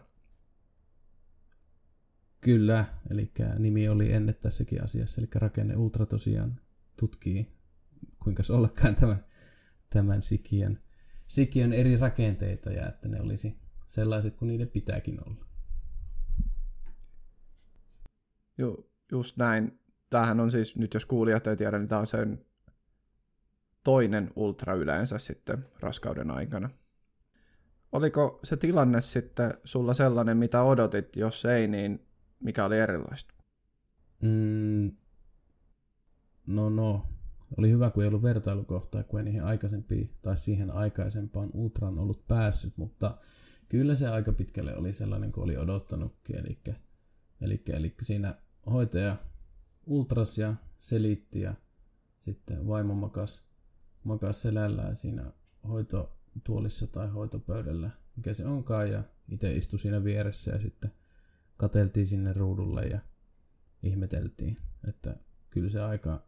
Kyllä, 2.47 2.85
eli 3.11 3.33
nimi 3.59 3.88
oli 3.88 4.12
ennen 4.12 4.35
tässäkin 4.35 4.85
asiassa, 4.85 5.21
eli 5.21 5.29
Rakenne 5.35 5.76
Ultra 5.76 6.07
tosiaan 6.07 6.61
tutkii, 6.97 7.53
kuinka 8.23 8.43
ollakaan 8.50 8.95
tämän, 8.95 9.25
tämän 9.91 10.23
sikiön, 10.23 10.79
sikiön 11.26 11.73
eri 11.73 11.97
rakenteita 11.97 12.71
ja 12.71 12.88
että 12.88 13.09
ne 13.09 13.17
olisi 13.21 13.61
sellaiset 13.87 14.35
kuin 14.35 14.49
niiden 14.49 14.69
pitääkin 14.69 15.29
olla. 15.29 15.45
Ju, 18.59 18.91
just 19.12 19.37
näin. 19.37 19.81
Tämähän 20.11 20.41
on 20.41 20.50
siis, 20.50 20.76
nyt 20.76 20.95
jos 20.95 21.07
kuulijat 21.07 21.47
ei 21.47 21.57
tiedä, 21.57 21.79
niin 21.79 21.88
tämä 21.88 22.00
on 22.00 22.07
sen 22.07 22.47
toinen 23.85 24.31
ultra 24.37 24.75
yleensä 24.75 25.19
sitten 25.19 25.67
raskauden 25.81 26.31
aikana. 26.31 26.71
Oliko 27.93 28.41
se 28.45 28.57
tilanne 28.57 29.00
sitten 29.00 29.55
sulla 29.65 29.95
sellainen, 29.95 30.37
mitä 30.37 30.62
odotit? 30.62 31.17
Jos 31.17 31.45
ei, 31.45 31.69
niin 31.69 32.07
mikä 32.40 32.64
oli 32.64 32.78
erilaista? 32.78 33.35
Mm, 34.23 34.93
no 36.47 36.71
no, 36.71 37.07
oli 37.57 37.71
hyvä, 37.71 37.90
kun 37.90 38.02
ei 38.02 38.09
ollut 38.09 38.23
vertailukohtaa, 38.23 39.02
kun 39.02 39.21
ei 39.21 39.25
niihin 39.25 39.45
aikaisempiin 39.45 40.11
tai 40.23 40.37
siihen 40.37 40.71
aikaisempaan 40.71 41.50
ultraan 41.55 41.99
ollut 41.99 42.26
päässyt, 42.28 42.76
mutta 42.76 43.19
kyllä 43.69 43.95
se 43.95 44.09
aika 44.09 44.33
pitkälle 44.33 44.76
oli 44.76 44.93
sellainen, 44.93 45.33
kuin 45.33 45.45
oli 45.45 45.57
odottanutkin. 45.57 46.37
Eli, 46.37 46.59
eli, 47.40 47.62
eli 47.69 47.95
siinä 48.02 48.35
hoitaja 48.71 49.16
ultras 49.87 50.38
ja 50.38 50.55
selitti 50.78 51.40
ja 51.40 51.55
sitten 52.19 52.66
vaimo 52.66 52.95
makas, 52.95 53.49
makas 54.05 54.43
selällään 54.43 54.97
siinä 54.97 55.33
hoitotuolissa 55.69 56.87
tai 56.87 57.09
hoitopöydällä, 57.09 57.90
mikä 58.16 58.35
se 58.35 58.47
onkaan, 58.47 58.90
ja 58.93 59.02
itse 59.28 59.52
istui 59.52 59.78
siinä 59.78 60.05
vieressä 60.05 60.50
ja 60.50 60.61
sitten 60.61 60.93
kateltiin 61.57 62.07
sinne 62.07 62.33
ruudulle 62.33 62.83
ja 62.87 62.99
ihmeteltiin, 63.83 64.57
että 64.89 65.17
kyllä 65.51 65.69
se 65.69 65.81
aika, 65.81 66.27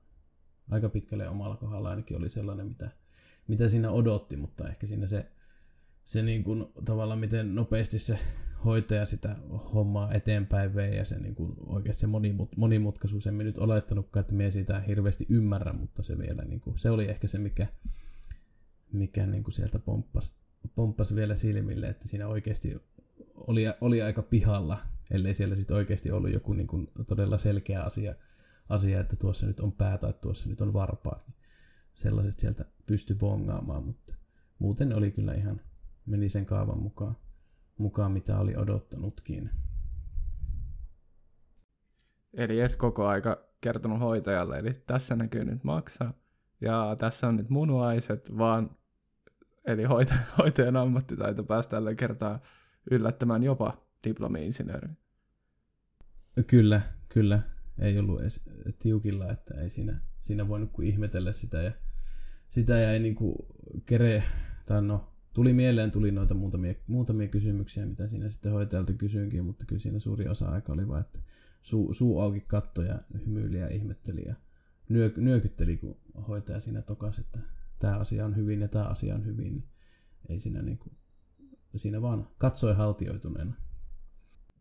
aika 0.70 0.88
pitkälle 0.88 1.28
omalla 1.28 1.56
kohdalla 1.56 1.90
ainakin 1.90 2.16
oli 2.16 2.28
sellainen, 2.28 2.66
mitä, 2.66 2.90
mitä 3.49 3.68
siinä 3.68 3.90
odotti, 3.90 4.37
mutta 4.37 4.68
ehkä 4.68 4.87
siinä 4.87 5.06
se, 5.06 5.32
se 6.04 6.23
niin 6.23 6.44
kuin, 6.44 6.66
tavallaan 6.85 7.18
miten 7.18 7.54
nopeasti 7.54 7.99
se 7.99 8.18
hoitaja 8.64 9.06
sitä 9.06 9.37
hommaa 9.75 10.12
eteenpäin 10.12 10.75
vei 10.75 10.97
ja 10.97 11.04
se 11.04 11.18
niin 11.18 11.35
kuin, 11.35 11.56
oikeasti 11.66 12.00
se 12.00 12.06
monimut, 12.06 12.56
monimutkaisuus, 12.56 13.26
en 13.26 13.38
nyt 13.38 13.58
olettanutkaan, 13.58 14.20
että 14.20 14.35
me 14.35 14.50
sitä 14.50 14.80
hirveästi 14.80 15.26
ymmärrä, 15.30 15.73
mutta 15.73 16.02
se 16.02 16.18
vielä 16.18 16.42
niin 16.42 16.61
kuin, 16.61 16.78
se 16.78 16.90
oli 16.90 17.08
ehkä 17.08 17.26
se, 17.26 17.38
mikä, 17.38 17.66
mikä 18.92 19.26
niin 19.26 19.44
kuin 19.44 19.54
sieltä 19.54 19.78
pomppasi, 19.78 20.35
pomppasi 20.75 21.14
vielä 21.14 21.37
silmille, 21.37 21.88
että 21.88 22.08
siinä 22.08 22.28
oikeasti 22.28 22.76
oli, 23.35 23.64
oli 23.80 24.02
aika 24.02 24.23
pihalla, 24.23 24.78
ellei 25.10 25.34
siellä 25.34 25.56
sitten 25.56 25.76
oikeasti 25.76 26.10
ollut 26.10 26.32
joku 26.32 26.52
niin 26.52 26.66
kuin 26.66 26.88
todella 27.06 27.38
selkeä 27.38 27.82
asia, 27.82 28.14
asia, 28.68 29.00
että 29.00 29.16
tuossa 29.16 29.46
nyt 29.46 29.60
on 29.60 29.72
pää 29.72 29.98
tai 29.98 30.12
tuossa 30.12 30.50
nyt 30.50 30.60
on 30.60 30.72
varpaat. 30.72 31.24
Niin 31.28 31.38
sellaiset 31.92 32.38
sieltä 32.38 32.64
pysty 32.86 33.14
bongaamaan, 33.14 33.84
mutta 33.84 34.14
muuten 34.58 34.96
oli 34.96 35.10
kyllä 35.10 35.34
ihan, 35.34 35.60
meni 36.06 36.28
sen 36.28 36.46
kaavan 36.46 36.78
mukaan 36.78 37.16
mukaan, 37.78 38.12
mitä 38.12 38.38
oli 38.38 38.56
odottanutkin. 38.56 39.50
Eli 42.34 42.60
et 42.60 42.76
koko 42.76 43.06
aika 43.06 43.48
kertonut 43.60 44.00
hoitajalle, 44.00 44.58
eli 44.58 44.74
tässä 44.86 45.16
näkyy 45.16 45.44
nyt 45.44 45.64
maksa, 45.64 46.14
ja 46.60 46.96
tässä 46.98 47.28
on 47.28 47.36
nyt 47.36 47.50
munuaiset, 47.50 48.38
vaan 48.38 48.76
eli 49.64 49.84
hoitajan, 50.38 50.76
ammattitaito 50.76 51.44
päästä 51.44 51.70
tällä 51.70 51.94
kertaa 51.94 52.40
yllättämään 52.90 53.42
jopa 53.42 53.88
diplomi-insinöörin. 54.08 54.96
Kyllä, 56.46 56.80
kyllä. 57.08 57.40
Ei 57.78 57.98
ollut 57.98 58.20
edes 58.20 58.40
tiukilla, 58.78 59.30
että 59.32 59.54
ei 59.54 59.70
siinä, 59.70 60.00
siinä 60.18 60.48
voinut 60.48 60.72
kuin 60.72 60.88
ihmetellä 60.88 61.32
sitä 61.32 61.62
ja 61.62 61.72
sitä 62.48 62.78
ja 62.78 62.92
ei 62.92 62.98
niinku 62.98 63.46
kere, 63.86 64.22
tai 64.66 64.82
no 64.82 65.12
tuli 65.34 65.52
mieleen, 65.52 65.90
tuli 65.90 66.10
noita 66.10 66.34
muutamia, 66.34 66.74
muutamia 66.86 67.28
kysymyksiä, 67.28 67.86
mitä 67.86 68.06
siinä 68.06 68.28
sitten 68.28 68.52
hoitajalta 68.52 68.92
kysyinkin, 68.92 69.44
mutta 69.44 69.64
kyllä 69.66 69.80
siinä 69.80 69.98
suuri 69.98 70.28
osa 70.28 70.48
aika 70.48 70.72
oli 70.72 70.88
vain, 70.88 71.00
että 71.00 71.18
suu, 71.62 71.92
suu 71.92 72.20
auki 72.20 72.40
katto 72.40 72.82
ja 72.82 72.98
hymyili 73.26 73.58
ja 73.58 73.68
ihmetteli 73.68 74.24
ja 74.26 74.34
nyö, 74.88 75.12
nyökytteli, 75.16 75.76
kun 75.76 75.96
hoitaja 76.28 76.60
siinä 76.60 76.82
tokas, 76.82 77.18
että 77.18 77.38
tämä 77.78 77.96
asia 77.96 78.24
on 78.24 78.36
hyvin 78.36 78.60
ja 78.60 78.68
tämä 78.68 78.84
asia 78.84 79.14
on 79.14 79.26
hyvin. 79.26 79.64
Ei 80.28 80.38
siinä, 80.38 80.62
niin 80.62 80.78
kuin, 80.78 80.92
siinä 81.76 82.02
vaan 82.02 82.28
katsoi 82.38 82.74
haltioituneena. 82.74 83.54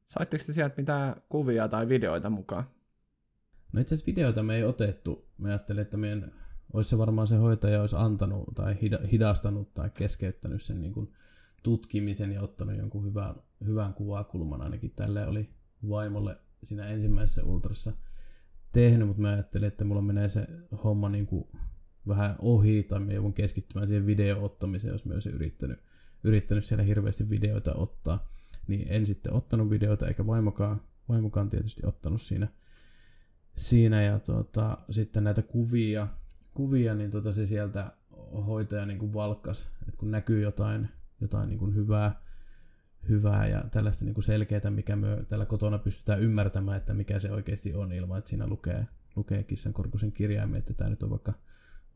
Saitteko 0.08 0.44
te 0.46 0.54
sieltä 0.54 0.76
mitään 0.78 1.22
kuvia 1.30 1.68
tai 1.68 1.90
videoita 1.90 2.30
mukaan? 2.30 2.64
No 3.74 3.82
itse 3.82 3.96
asiassa 3.96 4.12
videoita 4.12 4.44
me 4.44 4.56
ei 4.56 4.64
otettu. 4.64 5.30
Mä 5.38 5.48
ajattelin, 5.48 5.82
että 5.82 5.98
meidän 5.98 6.32
olisi 6.74 6.90
se 6.90 6.98
varmaan 6.98 7.28
se 7.28 7.36
hoitaja 7.36 7.82
olisi 7.82 7.96
antanut 8.00 8.56
tai 8.56 8.76
hidastanut 9.12 9.74
tai 9.74 9.90
keskeyttänyt 9.90 10.62
sen 10.62 10.82
niin 10.82 10.94
kuin 10.94 11.14
tutkimisen 11.64 12.32
ja 12.32 12.42
ottanut 12.42 12.78
jonkun 12.78 13.06
hyvän, 13.06 13.36
hyvän 13.66 13.94
kuvakulman. 13.94 14.62
Ainakin 14.62 14.92
tälle 14.92 15.28
oli 15.28 15.50
vaimolle 15.90 16.38
siinä 16.64 16.88
ensimmäisessä 16.88 17.44
ultrassa 17.44 17.94
tehnyt, 18.72 19.08
mutta 19.08 19.22
mä 19.22 19.30
ajattelin, 19.30 19.68
että 19.68 19.86
mulla 19.86 20.02
menee 20.02 20.30
se 20.30 20.48
homma 20.84 21.10
niin 21.10 21.26
kuin 21.26 21.48
vähän 22.08 22.36
ohi 22.40 22.84
tai 22.84 23.00
mä 23.00 23.14
joudun 23.14 23.34
keskittymään 23.34 23.88
siihen 23.88 24.06
video 24.06 24.46
ottamiseen, 24.46 24.92
jos 24.92 25.06
mä 25.06 25.14
olisin 25.14 25.34
yrittänyt, 25.34 25.80
yrittänyt 26.24 26.66
siellä 26.66 26.84
hirveästi 26.84 27.30
videoita 27.30 27.74
ottaa. 27.76 28.30
Niin 28.68 28.88
en 28.90 29.06
sitten 29.06 29.34
ottanut 29.34 29.70
videoita, 29.70 30.08
eikä 30.08 30.28
vaimokaan, 30.28 30.82
vaimokaan 31.10 31.50
tietysti 31.50 31.82
ottanut 31.86 32.22
siinä, 32.22 32.48
siinä 33.56 34.04
ja 34.04 34.20
tuota, 34.20 34.78
sitten 34.92 35.24
näitä 35.24 35.42
kuvia, 35.42 36.08
kuvia, 36.54 36.96
niin 36.96 37.12
tota 37.12 37.32
se 37.32 37.46
sieltä 37.46 37.92
hoitaja 38.48 38.86
niin 38.86 39.00
kuin 39.00 39.14
valkkas, 39.14 39.70
että 39.82 39.98
kun 39.98 40.12
näkyy 40.12 40.42
jotain, 40.42 40.90
jotain 41.22 41.50
niin 41.50 41.60
kuin 41.60 41.76
hyvää, 41.76 42.16
hyvää 43.10 43.48
ja 43.48 43.64
tällaista 43.72 44.06
niin 44.06 44.14
kuin 44.14 44.24
selkeää, 44.24 44.70
mikä 44.70 44.96
me 44.96 45.26
täällä 45.28 45.46
kotona 45.46 45.78
pystytään 45.80 46.22
ymmärtämään, 46.22 46.78
että 46.78 46.94
mikä 46.94 47.20
se 47.20 47.32
oikeasti 47.32 47.74
on 47.74 47.92
ilman, 47.92 48.18
että 48.18 48.30
siinä 48.30 48.48
lukee, 48.48 48.88
lukee 49.16 49.44
kissan 49.44 49.74
korkusen 49.74 50.12
kirjaimet, 50.12 50.60
että 50.60 50.74
tämä 50.74 50.90
nyt 50.90 51.04
on 51.04 51.10
vaikka, 51.10 51.34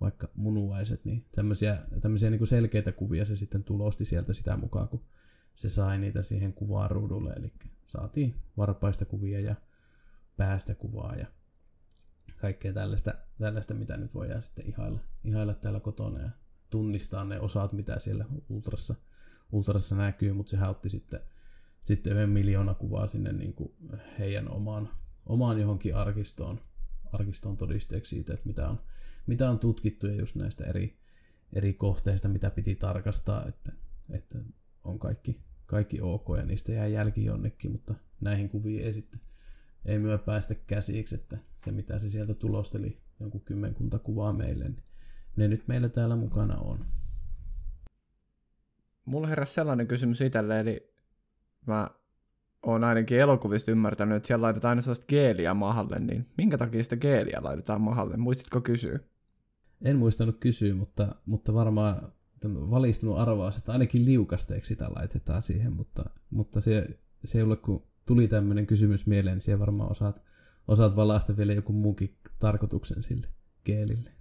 vaikka 0.02 0.30
munuaiset, 0.36 1.06
niin 1.06 1.26
tämmöisiä, 1.32 1.78
tämmöisiä 2.02 2.30
niin 2.30 2.40
kuin 2.40 2.48
selkeitä 2.48 2.92
kuvia 2.92 3.26
se 3.26 3.36
sitten 3.36 3.64
tulosti 3.64 4.06
sieltä 4.06 4.34
sitä 4.34 4.58
mukaan, 4.58 4.88
kun 4.88 5.04
se 5.54 5.70
sai 5.70 5.98
niitä 5.98 6.24
siihen 6.24 6.54
kuvaan 6.54 6.92
ruudulle, 6.92 7.34
eli 7.34 7.48
saatiin 7.88 8.36
varpaista 8.58 9.06
kuvia 9.06 9.40
ja 9.40 9.56
päästä 10.38 10.76
kuvaa 10.76 11.16
ja 11.16 11.26
kaikkea 12.38 12.74
tällaista, 12.74 13.14
tällaista, 13.38 13.74
mitä 13.74 13.98
nyt 13.98 14.14
voidaan 14.14 14.42
sitten 14.42 14.70
ihailla, 14.70 15.00
ihailla 15.24 15.54
täällä 15.54 15.80
kotona 15.80 16.20
ja 16.20 16.30
tunnistaa 16.70 17.26
ne 17.26 17.40
osat, 17.40 17.74
mitä 17.74 18.00
siellä 18.00 18.26
ultrassa, 18.50 18.96
ultrassa 19.52 19.96
näkyy, 19.96 20.34
mutta 20.34 20.50
sehän 20.50 20.70
otti 20.70 20.90
sitten, 20.90 21.20
sitten 21.82 22.14
yhden 22.14 22.30
miljoona 22.30 22.74
kuvaa 22.74 23.08
sinne 23.08 23.34
niin 23.34 23.54
kuin 23.54 23.74
heidän 24.20 24.52
omaan, 24.52 24.90
omaan 25.26 25.62
johonkin 25.62 25.96
arkistoon, 25.96 26.62
arkistoon 27.12 27.58
todisteeksi 27.58 28.16
siitä, 28.16 28.34
että 28.34 28.48
mitä 28.48 28.70
on, 28.70 28.82
mitä 29.28 29.50
on 29.50 29.60
tutkittu 29.60 30.08
ja 30.08 30.16
just 30.16 30.36
näistä 30.36 30.64
eri, 30.64 31.00
eri 31.54 31.74
kohteista, 31.74 32.28
mitä 32.28 32.50
piti 32.50 32.76
tarkastaa, 32.76 33.46
että, 33.46 33.72
että 34.10 34.38
on 34.84 35.00
kaikki, 35.00 35.42
kaikki 35.66 36.02
ok 36.02 36.28
ja 36.38 36.46
niistä 36.46 36.72
jää 36.72 36.88
jälki 36.88 37.26
jonnekin, 37.26 37.72
mutta 37.72 37.94
näihin 38.22 38.50
kuviin 38.50 38.86
ei 38.86 38.94
sitten 38.94 39.22
ei 39.86 40.00
myö 40.00 40.18
päästä 40.18 40.56
käsiksi, 40.56 41.16
että 41.16 41.38
se 41.58 41.72
mitä 41.72 42.00
se 42.00 42.10
sieltä 42.10 42.34
tulosteli 42.34 42.98
jonkun 43.20 43.42
kymmenkunta 43.42 44.00
kuvaa 44.00 44.34
meille, 44.34 44.64
niin 44.64 44.84
ne 45.36 45.48
nyt 45.48 45.68
meillä 45.68 45.90
täällä 45.90 46.16
mukana 46.16 46.58
on. 46.58 46.86
Mulla 49.06 49.28
heräsi 49.28 49.54
sellainen 49.54 49.88
kysymys 49.88 50.22
itselle, 50.22 50.60
eli 50.60 50.94
mä 51.68 51.90
oon 52.66 52.84
ainakin 52.84 53.20
elokuvista 53.20 53.72
ymmärtänyt, 53.72 54.16
että 54.16 54.28
siellä 54.28 54.42
laitetaan 54.42 54.70
aina 54.70 54.82
sellaista 54.82 55.06
geeliä 55.06 55.54
mahalle, 55.54 56.00
niin 56.00 56.30
minkä 56.38 56.58
takia 56.58 56.84
sitä 56.84 56.98
geeliä 56.98 57.40
laitetaan 57.42 57.82
mahalle? 57.82 58.18
Muistitko 58.18 58.62
kysyä? 58.62 59.00
En 59.82 59.98
muistanut 59.98 60.40
kysyä, 60.40 60.76
mutta, 60.76 61.16
mutta 61.26 61.54
varmaan 61.54 62.12
valistunut 62.50 63.18
arvaus, 63.18 63.58
että 63.58 63.72
ainakin 63.72 64.06
liukasteeksi 64.06 64.68
sitä 64.68 64.88
laitetaan 64.96 65.42
siihen, 65.42 65.74
mutta, 65.74 66.10
mutta 66.30 66.62
se, 66.62 67.00
se 67.26 67.38
ei 67.38 67.44
ole, 67.44 67.56
kun 67.56 67.88
tuli 68.06 68.28
tämmöinen 68.28 68.68
kysymys 68.68 69.08
mieleen, 69.08 69.36
niin 69.36 69.42
siellä 69.42 69.60
varmaan 69.60 69.92
osaat, 69.92 70.24
osaat 70.68 70.96
valaista 70.96 71.38
vielä 71.38 71.54
joku 71.54 71.74
muukin 71.74 72.18
tarkoituksen 72.40 73.02
sille 73.02 73.28
geelille. 73.66 74.12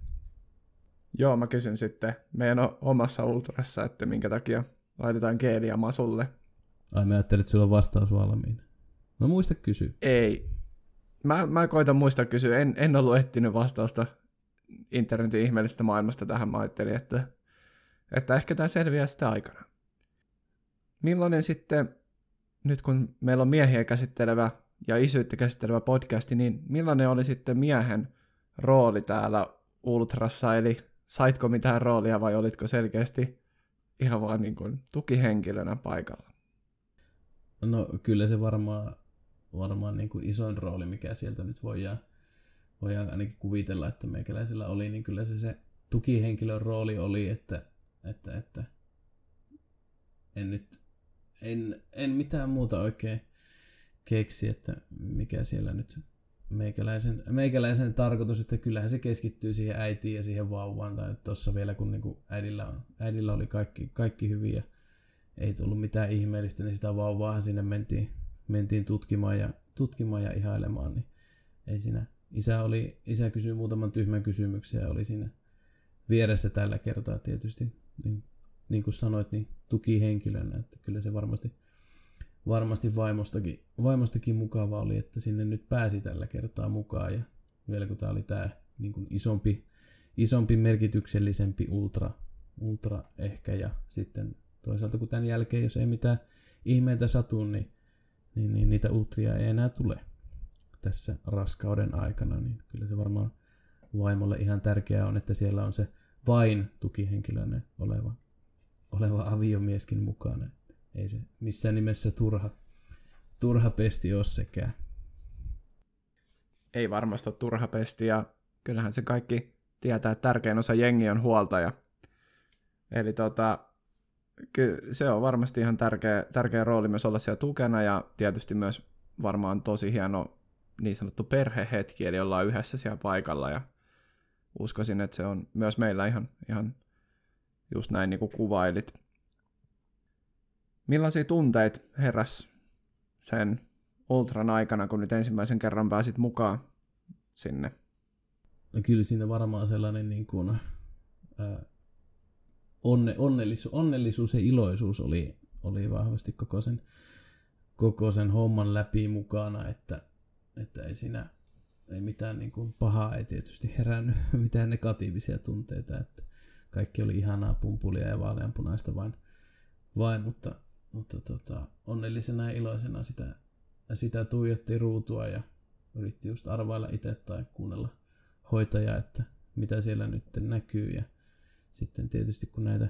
Joo, 1.19 1.37
mä 1.37 1.47
kysyn 1.47 1.77
sitten 1.77 2.15
meidän 2.33 2.59
omassa 2.81 3.25
ultrassa, 3.25 3.83
että 3.83 4.05
minkä 4.05 4.29
takia 4.29 4.63
laitetaan 4.99 5.35
geeliä 5.39 5.77
masulle. 5.77 6.27
Ai 6.95 7.05
mä 7.05 7.13
ajattelin, 7.13 7.39
että 7.39 7.51
sulla 7.51 7.63
on 7.63 7.69
vastaus 7.69 8.11
valmiina. 8.11 8.63
No 9.19 9.27
muista 9.27 9.55
kysyä. 9.55 9.89
Ei. 10.01 10.49
Mä, 11.23 11.45
mä 11.45 11.67
koitan 11.67 11.95
muistaa 11.95 12.25
kysyä. 12.25 12.59
En, 12.59 12.73
en 12.77 12.95
ollut 12.95 13.17
etsinyt 13.17 13.53
vastausta 13.53 14.05
internetin 14.91 15.41
ihmeellisestä 15.41 15.83
maailmasta 15.83 16.25
tähän. 16.25 16.49
Mä 16.49 16.57
ajattelin, 16.57 16.95
että, 16.95 17.27
että 18.11 18.35
ehkä 18.35 18.55
tämä 18.55 18.67
selviää 18.67 19.07
sitä 19.07 19.29
aikana. 19.29 19.65
Millainen 21.01 21.43
sitten, 21.43 21.95
nyt 22.63 22.81
kun 22.81 23.15
meillä 23.21 23.41
on 23.41 23.47
miehiä 23.47 23.83
käsittelevä 23.83 24.51
ja 24.87 24.97
isyyttä 24.97 25.35
käsittelevä 25.35 25.81
podcasti, 25.81 26.35
niin 26.35 26.63
millainen 26.69 27.09
oli 27.09 27.23
sitten 27.23 27.57
miehen 27.57 28.07
rooli 28.57 29.01
täällä 29.01 29.47
Ultrassa, 29.83 30.55
eli 30.55 30.77
saitko 31.05 31.49
mitään 31.49 31.81
roolia 31.81 32.21
vai 32.21 32.35
olitko 32.35 32.67
selkeästi 32.67 33.41
ihan 33.99 34.21
vaan 34.21 34.41
niin 34.41 34.55
kuin 34.55 34.79
tukihenkilönä 34.91 35.75
paikalla? 35.75 36.31
No 37.65 37.87
kyllä 38.03 38.27
se 38.27 38.39
varmaan, 38.39 38.95
varmaan 39.57 39.97
niin 39.97 40.09
kuin 40.09 40.29
isoin 40.29 40.57
rooli, 40.57 40.85
mikä 40.85 41.13
sieltä 41.13 41.43
nyt 41.43 41.63
voidaan, 41.63 41.99
voidaan 42.81 43.09
ainakin 43.09 43.35
kuvitella, 43.39 43.87
että 43.87 44.07
meikäläisellä 44.07 44.67
oli, 44.67 44.89
niin 44.89 45.03
kyllä 45.03 45.25
se, 45.25 45.39
se 45.39 45.57
tukihenkilön 45.89 46.61
rooli 46.61 46.99
oli, 46.99 47.29
että, 47.29 47.70
että, 48.03 48.37
että 48.37 48.63
en 50.35 50.49
nyt, 50.49 50.81
en, 51.41 51.83
en 51.93 52.09
mitään 52.09 52.49
muuta 52.49 52.81
oikein 52.81 53.21
keksi, 54.05 54.47
että 54.47 54.75
mikä 54.99 55.43
siellä 55.43 55.73
nyt 55.73 55.99
meikäläisen, 56.49 57.23
meikäläisen 57.29 57.93
tarkoitus, 57.93 58.41
että 58.41 58.57
kyllähän 58.57 58.89
se 58.89 58.99
keskittyy 58.99 59.53
siihen 59.53 59.75
äitiin 59.75 60.15
ja 60.15 60.23
siihen 60.23 60.49
vauvaan, 60.49 60.95
tai 60.95 61.15
tuossa 61.23 61.53
vielä 61.53 61.75
kun 61.75 61.91
niin 61.91 62.01
kuin 62.01 62.17
äidillä, 62.29 62.73
äidillä 62.99 63.33
oli 63.33 63.47
kaikki, 63.47 63.89
kaikki 63.93 64.29
hyviä, 64.29 64.63
ei 65.37 65.53
tullut 65.53 65.79
mitään 65.79 66.11
ihmeellistä, 66.11 66.63
niin 66.63 66.75
sitä 66.75 66.95
vauvaahan 66.95 67.41
sinne 67.41 67.61
mentiin, 67.61 68.09
mentiin 68.47 68.85
tutkimaan 68.85 69.39
ja, 69.39 69.53
tutkimaan 69.75 70.23
ja 70.23 70.31
ihailemaan, 70.31 70.93
niin 70.93 71.05
ei 71.67 71.79
siinä. 71.79 72.05
Isä, 72.31 72.63
oli, 72.63 73.01
isä 73.05 73.29
kysyi 73.29 73.53
muutaman 73.53 73.91
tyhmän 73.91 74.23
kysymyksen 74.23 74.81
ja 74.81 74.89
oli 74.89 75.05
siinä 75.05 75.29
vieressä 76.09 76.49
tällä 76.49 76.79
kertaa 76.79 77.19
tietysti, 77.19 77.80
niin, 78.03 78.23
niin 78.69 78.83
kuin 78.83 78.93
sanoit, 78.93 79.31
niin 79.31 79.47
tukihenkilönä, 79.69 80.57
että 80.57 80.79
kyllä 80.81 81.01
se 81.01 81.13
varmasti 81.13 81.55
varmasti 82.47 82.95
vaimostakin, 82.95 83.65
vaimostakin 83.83 84.35
mukava 84.35 84.81
oli, 84.81 84.97
että 84.97 85.19
sinne 85.19 85.45
nyt 85.45 85.69
pääsi 85.69 86.01
tällä 86.01 86.27
kertaa 86.27 86.69
mukaan. 86.69 87.13
Ja 87.13 87.21
vielä 87.69 87.85
kun 87.85 87.97
tämä 87.97 88.11
oli 88.11 88.23
tämä 88.23 88.49
niin 88.77 88.93
kuin 88.93 89.07
isompi, 89.09 89.65
isompi, 90.17 90.57
merkityksellisempi 90.57 91.67
ultra, 91.69 92.11
ultra 92.61 93.03
ehkä. 93.17 93.53
Ja 93.53 93.69
sitten 93.89 94.35
toisaalta 94.61 94.97
kun 94.97 95.07
tämän 95.07 95.25
jälkeen, 95.25 95.63
jos 95.63 95.77
ei 95.77 95.85
mitään 95.85 96.19
ihmeitä 96.65 97.07
satu, 97.07 97.43
niin, 97.43 97.71
niin, 98.35 98.53
niin 98.53 98.69
niitä 98.69 98.91
ultria 98.91 99.35
ei 99.35 99.47
enää 99.47 99.69
tule 99.69 99.99
tässä 100.81 101.15
raskauden 101.27 101.95
aikana. 101.95 102.39
Niin 102.39 102.57
kyllä 102.67 102.87
se 102.87 102.97
varmaan 102.97 103.31
vaimolle 103.97 104.37
ihan 104.37 104.61
tärkeää 104.61 105.07
on, 105.07 105.17
että 105.17 105.33
siellä 105.33 105.65
on 105.65 105.73
se 105.73 105.87
vain 106.27 106.71
tukihenkilönä 106.79 107.61
oleva, 107.79 108.13
oleva 108.91 109.23
aviomieskin 109.29 110.03
mukana 110.03 110.49
ei 110.95 111.09
se 111.09 111.17
missään 111.39 111.75
nimessä 111.75 112.11
turha, 112.11 112.49
turha 113.39 113.69
pesti 113.69 114.13
ole 114.13 114.23
sekään. 114.23 114.73
Ei 116.73 116.89
varmasti 116.89 117.29
ole 117.29 117.35
turha 117.35 117.67
pesti 117.67 118.05
ja 118.05 118.25
kyllähän 118.63 118.93
se 118.93 119.01
kaikki 119.01 119.55
tietää, 119.81 120.11
että 120.11 120.21
tärkein 120.21 120.59
osa 120.59 120.73
jengi 120.73 121.09
on 121.09 121.21
huoltaja. 121.21 121.71
Eli 122.91 123.13
tota, 123.13 123.59
kyllä 124.53 124.93
se 124.93 125.09
on 125.09 125.21
varmasti 125.21 125.61
ihan 125.61 125.77
tärkeä, 125.77 126.25
tärkeä 126.33 126.63
rooli 126.63 126.87
myös 126.87 127.05
olla 127.05 127.19
siellä 127.19 127.39
tukena 127.39 127.81
ja 127.81 128.05
tietysti 128.17 128.53
myös 128.53 128.89
varmaan 129.21 129.61
tosi 129.61 129.93
hieno 129.93 130.37
niin 130.81 130.95
sanottu 130.95 131.23
perhehetki, 131.23 132.05
eli 132.05 132.19
ollaan 132.19 132.45
yhdessä 132.45 132.77
siellä 132.77 132.97
paikalla 132.97 133.49
ja 133.49 133.61
uskoisin, 134.59 135.01
että 135.01 135.15
se 135.15 135.25
on 135.25 135.47
myös 135.53 135.77
meillä 135.77 136.07
ihan, 136.07 136.29
ihan 136.49 136.75
just 137.75 137.91
näin 137.91 138.09
niin 138.09 138.19
kuin 138.19 138.31
kuvailit. 138.35 138.93
Millaisia 140.87 141.25
tunteita 141.25 141.79
heräs 141.97 142.49
sen 143.21 143.59
Ultran 144.09 144.49
aikana, 144.49 144.87
kun 144.87 144.99
nyt 144.99 145.11
ensimmäisen 145.11 145.59
kerran 145.59 145.89
pääsit 145.89 146.17
mukaan 146.17 146.59
sinne? 147.33 147.71
No 148.73 148.81
kyllä 148.85 149.03
siinä 149.03 149.29
varmaan 149.29 149.67
sellainen 149.67 150.09
niin 150.09 150.25
kuin, 150.25 150.49
ää, 151.39 151.65
onne, 152.83 153.15
onnellisuus, 153.17 153.73
onnellisuus 153.73 154.33
ja 154.33 154.39
iloisuus 154.39 154.99
oli, 154.99 155.37
oli 155.63 155.89
vahvasti 155.89 156.31
koko 156.31 156.61
sen, 156.61 156.81
koko 157.75 158.11
sen 158.11 158.31
homman 158.31 158.73
läpi 158.73 159.07
mukana, 159.07 159.67
että, 159.67 160.01
että 160.57 160.83
ei 160.83 160.95
siinä 160.95 161.29
ei 161.91 162.01
mitään 162.01 162.39
niin 162.39 162.51
kuin 162.51 162.73
pahaa 162.73 163.15
ei 163.15 163.25
tietysti 163.25 163.77
herännyt, 163.77 164.15
mitään 164.33 164.69
negatiivisia 164.69 165.37
tunteita, 165.37 165.99
että 165.99 166.23
kaikki 166.69 167.03
oli 167.03 167.17
ihanaa 167.17 167.53
pumpulia 167.53 168.07
ja 168.07 168.19
vaaleanpunaista 168.19 168.95
vain, 168.95 169.13
vain 169.97 170.21
mutta 170.21 170.55
mutta 170.91 171.21
tota, 171.21 171.67
onnellisena 171.87 172.51
ja 172.51 172.57
iloisena 172.57 173.03
sitä, 173.03 173.35
sitä 173.93 174.25
tuijotti 174.25 174.77
ruutua 174.77 175.27
ja 175.27 175.41
yritti 175.95 176.27
just 176.27 176.47
arvailla 176.47 176.87
itse 176.91 177.15
tai 177.15 177.45
kuunnella 177.53 177.89
hoitajaa, 178.51 178.97
että 178.97 179.23
mitä 179.55 179.81
siellä 179.81 180.07
nyt 180.07 180.23
näkyy. 180.39 180.89
Ja 180.89 181.03
sitten 181.71 182.09
tietysti 182.09 182.45
kun 182.45 182.63
näitä 182.63 182.87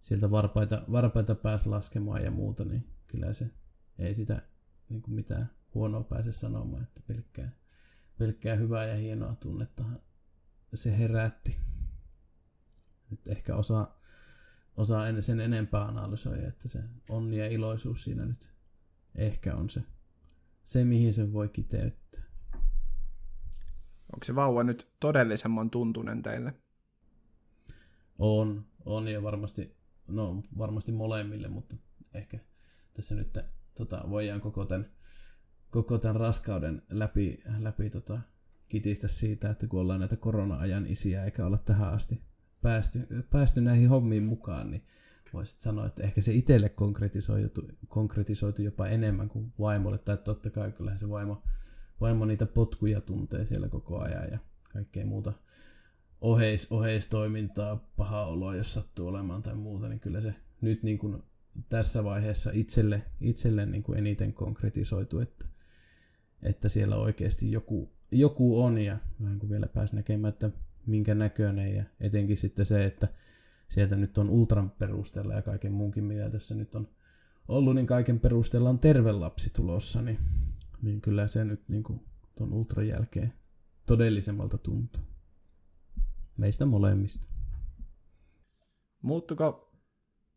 sieltä 0.00 0.30
varpaita, 0.30 0.82
varpaita 0.92 1.34
pääsi 1.34 1.68
laskemaan 1.68 2.24
ja 2.24 2.30
muuta, 2.30 2.64
niin 2.64 2.86
kyllä 3.06 3.32
se 3.32 3.50
ei 3.98 4.14
sitä 4.14 4.42
niin 4.88 5.02
kuin 5.02 5.14
mitään 5.14 5.50
huonoa 5.74 6.04
pääse 6.04 6.32
sanomaan, 6.32 6.82
että 6.82 7.00
pelkkää, 7.06 7.50
pelkkää 8.18 8.56
hyvää 8.56 8.84
ja 8.84 8.96
hienoa 8.96 9.34
tunnetta 9.34 9.84
se 10.74 10.98
herätti. 10.98 11.56
Nyt 13.10 13.28
ehkä 13.28 13.56
osaa 13.56 13.96
osaa 14.76 15.08
en 15.08 15.22
sen 15.22 15.40
enempää 15.40 15.82
analysoida, 15.84 16.48
että 16.48 16.68
se 16.68 16.82
onni 17.08 17.38
ja 17.38 17.46
iloisuus 17.46 18.04
siinä 18.04 18.26
nyt 18.26 18.50
ehkä 19.14 19.54
on 19.54 19.70
se, 19.70 19.82
se 20.64 20.84
mihin 20.84 21.12
sen 21.12 21.32
voi 21.32 21.48
kiteyttää. 21.48 22.22
Onko 24.12 24.24
se 24.24 24.34
vauva 24.34 24.64
nyt 24.64 24.88
todellisemman 25.00 25.70
tuntunen 25.70 26.22
teille? 26.22 26.54
On, 28.18 28.66
on 28.84 29.08
ja 29.08 29.22
varmasti, 29.22 29.76
no 30.08 30.42
varmasti 30.58 30.92
molemmille, 30.92 31.48
mutta 31.48 31.76
ehkä 32.14 32.38
tässä 32.94 33.14
nyt 33.14 33.38
tota, 33.74 34.04
voidaan 34.10 34.40
koko 34.40 34.64
tämän, 34.64 34.90
koko 35.76 35.98
tämän 35.98 36.16
raskauden 36.16 36.82
läpi, 36.90 37.40
läpi 37.58 37.90
tota, 37.90 38.18
kitistä 38.68 39.08
siitä, 39.08 39.50
että 39.50 39.66
kun 39.66 39.80
ollaan 39.80 40.00
näitä 40.00 40.16
korona-ajan 40.16 40.86
isiä 40.86 41.24
eikä 41.24 41.46
olla 41.46 41.58
tähän 41.58 41.92
asti 41.92 42.22
päästy, 42.62 43.06
päästy 43.30 43.60
näihin 43.60 43.88
hommiin 43.88 44.22
mukaan, 44.22 44.70
niin 44.70 44.84
voisit 45.32 45.60
sanoa, 45.60 45.86
että 45.86 46.02
ehkä 46.02 46.20
se 46.20 46.32
itselle 46.32 46.68
konkretisoitu, 46.68 47.68
konkretisoitu 47.88 48.62
jopa 48.62 48.86
enemmän 48.86 49.28
kuin 49.28 49.52
vaimolle. 49.58 49.98
Tai 49.98 50.16
totta 50.16 50.50
kai 50.50 50.72
kyllähän 50.72 50.98
se 50.98 51.08
vaimo, 51.10 51.42
vaimo 52.00 52.24
niitä 52.24 52.46
potkuja 52.46 53.00
tuntee 53.00 53.44
siellä 53.44 53.68
koko 53.68 53.98
ajan 53.98 54.30
ja 54.30 54.38
kaikkea 54.72 55.06
muuta 55.06 55.32
oheis, 56.20 56.66
oheistoimintaa, 56.72 57.90
paha 57.96 58.26
oloa, 58.26 58.56
jos 58.56 58.74
sattuu 58.74 59.08
olemaan 59.08 59.42
tai 59.42 59.54
muuta, 59.54 59.88
niin 59.88 60.00
kyllä 60.00 60.20
se 60.20 60.34
nyt 60.60 60.82
niin 60.82 60.98
kuin 60.98 61.22
tässä 61.68 62.04
vaiheessa 62.04 62.50
itselle, 62.54 63.02
itselle 63.20 63.66
niin 63.66 63.82
kuin 63.82 63.98
eniten 63.98 64.32
konkretisoitu, 64.32 65.18
että, 65.18 65.46
että 66.42 66.68
siellä 66.68 66.96
oikeasti 66.96 67.52
joku, 67.52 67.92
joku 68.10 68.62
on 68.62 68.78
ja 68.78 68.96
vähän 69.22 69.38
kuin 69.38 69.50
vielä 69.50 69.66
pääsi 69.66 69.96
näkemään, 69.96 70.32
että 70.32 70.50
minkä 70.86 71.14
näköinen 71.14 71.76
ja 71.76 71.84
etenkin 72.00 72.36
sitten 72.36 72.66
se, 72.66 72.84
että 72.84 73.08
sieltä 73.68 73.96
nyt 73.96 74.18
on 74.18 74.30
ultran 74.30 74.70
perusteella 74.70 75.34
ja 75.34 75.42
kaiken 75.42 75.72
muunkin, 75.72 76.04
mitä 76.04 76.30
tässä 76.30 76.54
nyt 76.54 76.74
on, 76.74 76.88
ollut, 77.48 77.74
niin 77.74 77.86
kaiken 77.86 78.20
perusteella 78.20 78.70
on 78.70 78.78
terve 78.78 79.12
lapsi 79.12 79.50
tulossa, 79.52 80.02
niin, 80.02 80.18
niin 80.82 81.00
kyllä 81.00 81.28
se 81.28 81.44
nyt 81.44 81.68
niin 81.68 81.82
kuin 81.82 82.00
tuon 82.34 82.52
ultran 82.52 82.88
jälkeen 82.88 83.32
todellisemmalta 83.86 84.58
tuntuu. 84.58 85.02
Meistä 86.36 86.66
molemmista. 86.66 87.28
Muuttuko 89.02 89.72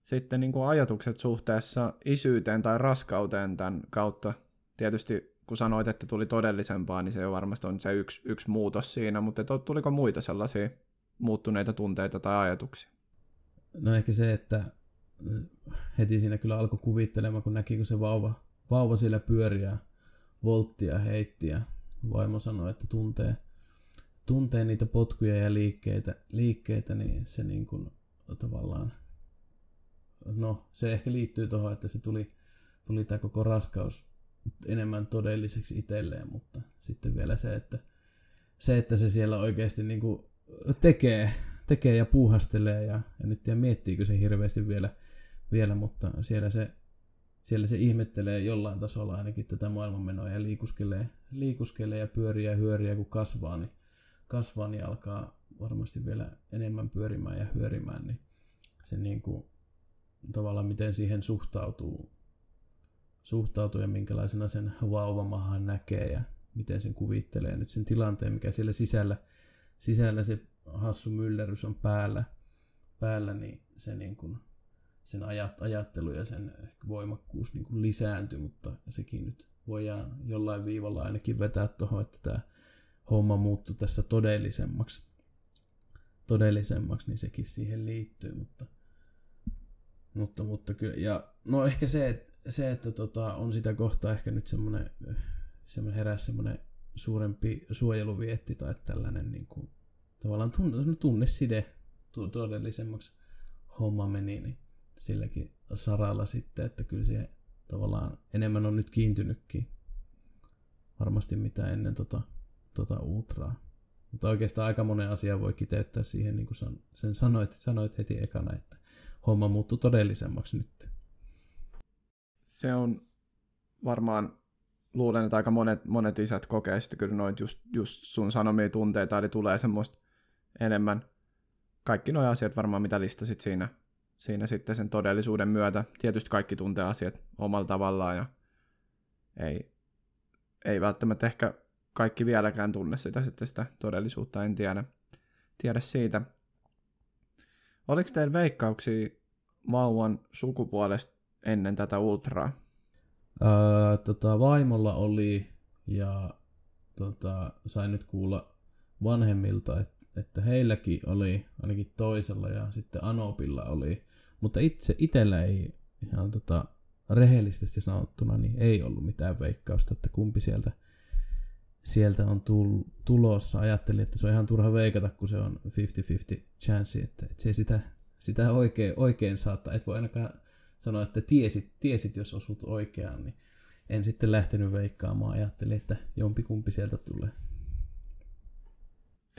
sitten 0.04 0.40
niin 0.40 0.52
kuin 0.52 0.68
ajatukset 0.68 1.20
suhteessa 1.20 1.94
isyyteen 2.06 2.62
tai 2.62 2.78
raskauteen 2.78 3.58
tämän 3.58 3.82
kautta? 3.90 4.34
Tietysti 4.78 5.39
kun 5.50 5.58
sanoit, 5.58 5.88
että 5.88 6.08
tuli 6.08 6.26
todellisempaa, 6.26 7.02
niin 7.02 7.14
se 7.14 7.22
jo 7.22 7.32
varmasti 7.32 7.68
on 7.68 7.80
se 7.80 7.94
yksi, 7.94 8.22
yksi 8.26 8.50
muutos 8.50 8.94
siinä, 8.94 9.22
mutta 9.22 9.44
tuliko 9.60 9.92
muita 9.92 10.22
sellaisia 10.22 10.70
muuttuneita 11.18 11.74
tunteita 11.74 12.20
tai 12.20 12.38
ajatuksia? 12.38 12.90
No 13.84 13.94
ehkä 13.94 14.12
se, 14.12 14.34
että 14.34 14.64
heti 15.98 16.20
siinä 16.20 16.38
kyllä 16.38 16.58
alkoi 16.58 16.80
kuvittelemaan, 16.82 17.44
kun 17.44 17.54
näki, 17.54 17.76
kun 17.76 17.86
se 17.86 18.00
vauva, 18.00 18.44
vauva 18.72 18.96
siellä 18.96 19.20
pyöriä, 19.20 19.78
volttia 20.44 20.98
heittiä. 20.98 21.62
Vaimo 22.10 22.40
sanoi, 22.40 22.70
että 22.70 22.88
tuntee, 22.88 23.38
tuntee 24.26 24.66
niitä 24.66 24.86
potkuja 24.86 25.36
ja 25.36 25.54
liikkeitä, 25.54 26.16
liikkeitä 26.32 26.96
niin 26.96 27.26
se 27.26 27.44
niin 27.44 27.66
kuin 27.66 27.92
tavallaan, 28.40 28.94
no 30.26 30.70
se 30.74 30.94
ehkä 30.94 31.12
liittyy 31.12 31.48
tuohon, 31.48 31.74
että 31.74 31.88
se 31.88 32.00
tuli, 32.00 32.34
tuli 32.86 33.06
tämä 33.06 33.20
koko 33.20 33.44
raskaus 33.44 34.09
enemmän 34.66 35.08
todelliseksi 35.08 35.80
itselleen, 35.80 36.32
mutta 36.32 36.62
sitten 36.80 37.16
vielä 37.16 37.36
se, 37.36 37.56
että 37.56 37.80
se, 38.60 38.78
että 38.78 38.96
se 38.96 39.10
siellä 39.10 39.38
oikeasti 39.40 39.84
niin 39.84 40.00
kuin 40.00 40.26
tekee, 40.82 41.32
tekee 41.68 41.96
ja 41.96 42.06
puuhastelee 42.06 42.86
ja, 42.86 43.02
ja 43.22 43.28
nyt 43.28 43.44
tiedä 43.44 43.60
miettiikö 43.60 44.06
se 44.06 44.20
hirveästi 44.20 44.68
vielä, 44.68 44.96
vielä 45.52 45.76
mutta 45.76 46.12
siellä 46.22 46.50
se, 46.50 46.72
siellä 47.44 47.68
se 47.68 47.78
ihmettelee 47.78 48.40
jollain 48.40 48.80
tasolla 48.80 49.16
ainakin 49.16 49.46
tätä 49.46 49.70
maailmanmenoa 49.70 50.30
ja 50.30 50.44
liikuskelee, 50.44 51.10
liikuskelee 51.32 52.00
ja 52.00 52.08
pyörii 52.08 52.46
ja 52.46 52.56
hyöriä 52.56 52.96
kun 52.96 53.06
kasvaa, 53.06 53.58
niin, 53.58 53.72
kasvaa, 54.28 54.68
niin 54.68 54.86
alkaa 54.86 55.40
varmasti 55.60 56.06
vielä 56.06 56.38
enemmän 56.52 56.90
pyörimään 56.90 57.38
ja 57.40 57.46
hyörimään, 57.56 58.08
niin 58.08 58.20
se 58.84 58.98
niin 58.98 59.22
kuin, 59.22 59.44
tavallaan 60.32 60.66
miten 60.66 60.94
siihen 60.94 61.22
suhtautuu, 61.22 62.12
suhtautuu 63.24 63.82
ja 63.82 63.88
minkälaisena 63.88 64.48
sen 64.48 64.72
vauvamahan 64.82 65.66
näkee 65.66 66.12
ja 66.12 66.22
miten 66.56 66.82
sen 66.82 66.94
kuvittelee 66.94 67.58
nyt 67.58 67.70
sen 67.70 67.86
tilanteen, 67.86 68.34
mikä 68.34 68.52
siellä 68.52 68.74
sisällä, 68.74 69.18
sisällä 69.78 70.24
se 70.24 70.40
hassu 70.66 71.10
myllerys 71.10 71.66
on 71.66 71.76
päällä, 71.76 72.24
päällä 73.00 73.34
niin 73.34 73.62
se 73.78 73.96
niin 73.96 74.16
kuin, 74.16 74.38
sen 75.04 75.24
ajat, 75.24 75.62
ajattelu 75.62 76.12
ja 76.12 76.26
sen 76.26 76.54
voimakkuus 76.88 77.54
niin 77.54 77.66
kuin 77.66 77.82
lisääntyy, 77.82 78.40
mutta 78.40 78.76
sekin 78.90 79.26
nyt 79.26 79.48
voidaan 79.68 80.18
jollain 80.26 80.66
viivalla 80.66 81.04
ainakin 81.04 81.40
vetää 81.40 81.68
tuohon, 81.68 82.02
että 82.02 82.18
tämä 82.22 82.40
homma 83.10 83.38
muuttuu 83.38 83.76
tässä 83.76 84.04
todellisemmaksi. 84.04 85.02
Todellisemmaksi, 86.28 87.08
niin 87.08 87.18
sekin 87.18 87.46
siihen 87.46 87.86
liittyy, 87.86 88.36
mutta, 88.36 88.66
mutta, 90.14 90.44
mutta 90.44 90.74
kyllä, 90.74 90.96
ja 90.98 91.34
no 91.46 91.66
ehkä 91.66 91.88
se, 91.88 92.10
että, 92.10 92.34
se, 92.52 92.72
että 92.72 92.92
tota, 92.92 93.34
on 93.34 93.54
sitä 93.54 93.74
kohtaa 93.74 94.12
ehkä 94.12 94.32
nyt 94.32 94.48
semmoinen, 94.48 94.90
semmoinen 95.66 95.98
herää 95.98 96.18
semmoinen 96.18 96.60
suurempi 96.96 97.68
suojeluvietti 97.72 98.56
tai 98.56 98.76
tällainen 98.86 99.32
niin 99.32 99.48
kuin, 99.48 99.70
tavallaan 100.20 100.52
tunne, 100.52 100.96
tunneside 100.96 101.76
todellisemmaksi 102.12 103.12
homma 103.80 104.08
meni, 104.08 104.40
niin 104.40 104.58
silläkin 104.98 105.56
saralla 105.74 106.26
sitten, 106.26 106.66
että 106.66 106.84
kyllä 106.84 107.06
se 107.06 107.30
tavallaan 107.68 108.18
enemmän 108.34 108.66
on 108.66 108.76
nyt 108.76 108.90
kiintynytkin 108.90 109.68
varmasti 111.00 111.36
mitä 111.36 111.68
ennen 111.68 111.94
tota, 111.94 112.22
tota 112.74 113.00
ultraa. 113.00 113.70
Mutta 114.12 114.30
oikeastaan 114.30 114.68
aika 114.68 114.84
monen 114.84 115.10
asia 115.10 115.40
voi 115.40 115.54
kiteyttää 115.54 116.04
siihen, 116.04 116.36
niin 116.36 116.46
kuin 116.48 116.58
sen 116.94 117.16
sanoit, 117.16 117.52
sanoit 117.52 117.98
heti 117.98 118.24
ekana, 118.24 118.56
että 118.56 118.78
homma 119.28 119.48
muuttuu 119.48 119.78
todellisemmaksi 119.78 120.58
nyt. 120.58 120.90
Se 122.60 122.74
on 122.74 123.02
varmaan, 123.84 124.38
luulen, 124.94 125.26
että 125.26 125.38
aika 125.38 125.52
monet, 125.52 125.86
monet 125.86 126.20
isät 126.20 126.46
kokee 126.46 126.82
sitten 126.82 127.00
kyllä 127.00 127.16
noit 127.16 127.40
just, 127.40 127.60
just 127.74 128.04
sun 128.04 128.32
sanomia 128.32 128.70
tunteita, 128.70 129.18
eli 129.18 129.30
tulee 129.30 129.58
semmoista 129.58 129.98
enemmän, 130.60 131.06
kaikki 131.84 132.12
nuo 132.12 132.24
asiat 132.24 132.56
varmaan, 132.56 132.82
mitä 132.82 133.00
listasit 133.00 133.42
siinä, 133.42 133.70
siinä 134.18 134.48
sitten 134.48 134.76
sen 134.76 134.90
todellisuuden 134.90 135.48
myötä. 135.48 135.84
Tietysti 136.00 136.30
kaikki 136.30 136.56
tuntee 136.56 136.84
asiat 136.84 137.22
omalla 137.38 137.68
tavallaan 137.68 138.18
ja 138.18 138.26
ei, 139.38 139.72
ei 140.66 140.82
välttämättä 140.82 141.28
ehkä 141.28 141.54
kaikki 141.94 142.26
vieläkään 142.26 142.72
tunne 142.72 142.98
sitä, 142.98 143.22
sitten 143.22 143.48
sitä 143.48 143.66
todellisuutta, 143.80 144.44
en 144.44 144.56
tiedä, 144.56 144.84
tiedä 145.58 145.80
siitä. 145.80 146.22
Oliko 147.88 148.10
teillä 148.14 148.34
veikkauksia 148.34 149.10
vauvan 149.72 150.20
sukupuolesta 150.32 151.19
ennen 151.46 151.76
tätä 151.76 152.00
ultraa? 152.00 152.52
Öö, 153.44 153.98
tota, 153.98 154.40
vaimolla 154.40 154.94
oli 154.94 155.48
ja 155.88 156.30
tota, 156.96 157.54
sain 157.66 157.92
nyt 157.92 158.04
kuulla 158.04 158.56
vanhemmilta, 159.04 159.80
että, 159.80 160.06
että 160.18 160.42
heilläkin 160.42 161.00
oli 161.06 161.46
ainakin 161.62 161.94
toisella 161.98 162.50
ja 162.50 162.72
sitten 162.72 163.04
Anopilla 163.04 163.64
oli, 163.64 164.04
mutta 164.42 164.60
itse 164.60 164.96
itellä 164.98 165.44
ei 165.44 165.76
ihan 166.08 166.32
tota, 166.32 166.66
rehellisesti 167.10 167.82
sanottuna 167.82 168.38
niin 168.38 168.56
ei 168.58 168.84
ollut 168.84 169.06
mitään 169.06 169.40
veikkausta, 169.40 169.94
että 169.94 170.10
kumpi 170.12 170.40
sieltä– 170.40 170.72
sieltä 171.84 172.26
on 172.26 172.42
tull, 172.42 172.82
tulossa. 173.06 173.60
Ajattelin, 173.60 174.02
että 174.04 174.18
se 174.18 174.28
on 174.28 174.34
ihan 174.34 174.46
turha 174.46 174.74
veikata, 174.74 175.10
kun 175.10 175.28
se 175.28 175.38
on 175.38 175.60
50-50 176.36 176.42
chance, 176.62 177.00
että, 177.00 177.26
että 177.26 177.44
se 177.44 177.54
sitä, 177.54 177.80
sitä 178.18 178.52
oikein, 178.52 178.94
oikein 178.96 179.38
saattaa. 179.38 179.74
Et 179.74 179.88
voi 179.88 179.96
ainakaan 179.96 180.34
sanoa, 180.80 181.04
että 181.04 181.22
tiesit, 181.22 181.74
tiesit, 181.80 182.18
jos 182.18 182.34
osut 182.34 182.64
oikeaan, 182.64 183.24
niin 183.24 183.36
en 183.90 184.04
sitten 184.04 184.32
lähtenyt 184.32 184.72
veikkaamaan. 184.72 185.34
Ajattelin, 185.34 185.78
että 185.78 185.96
jompikumpi 186.16 186.72
sieltä 186.72 186.98
tulee. 186.98 187.30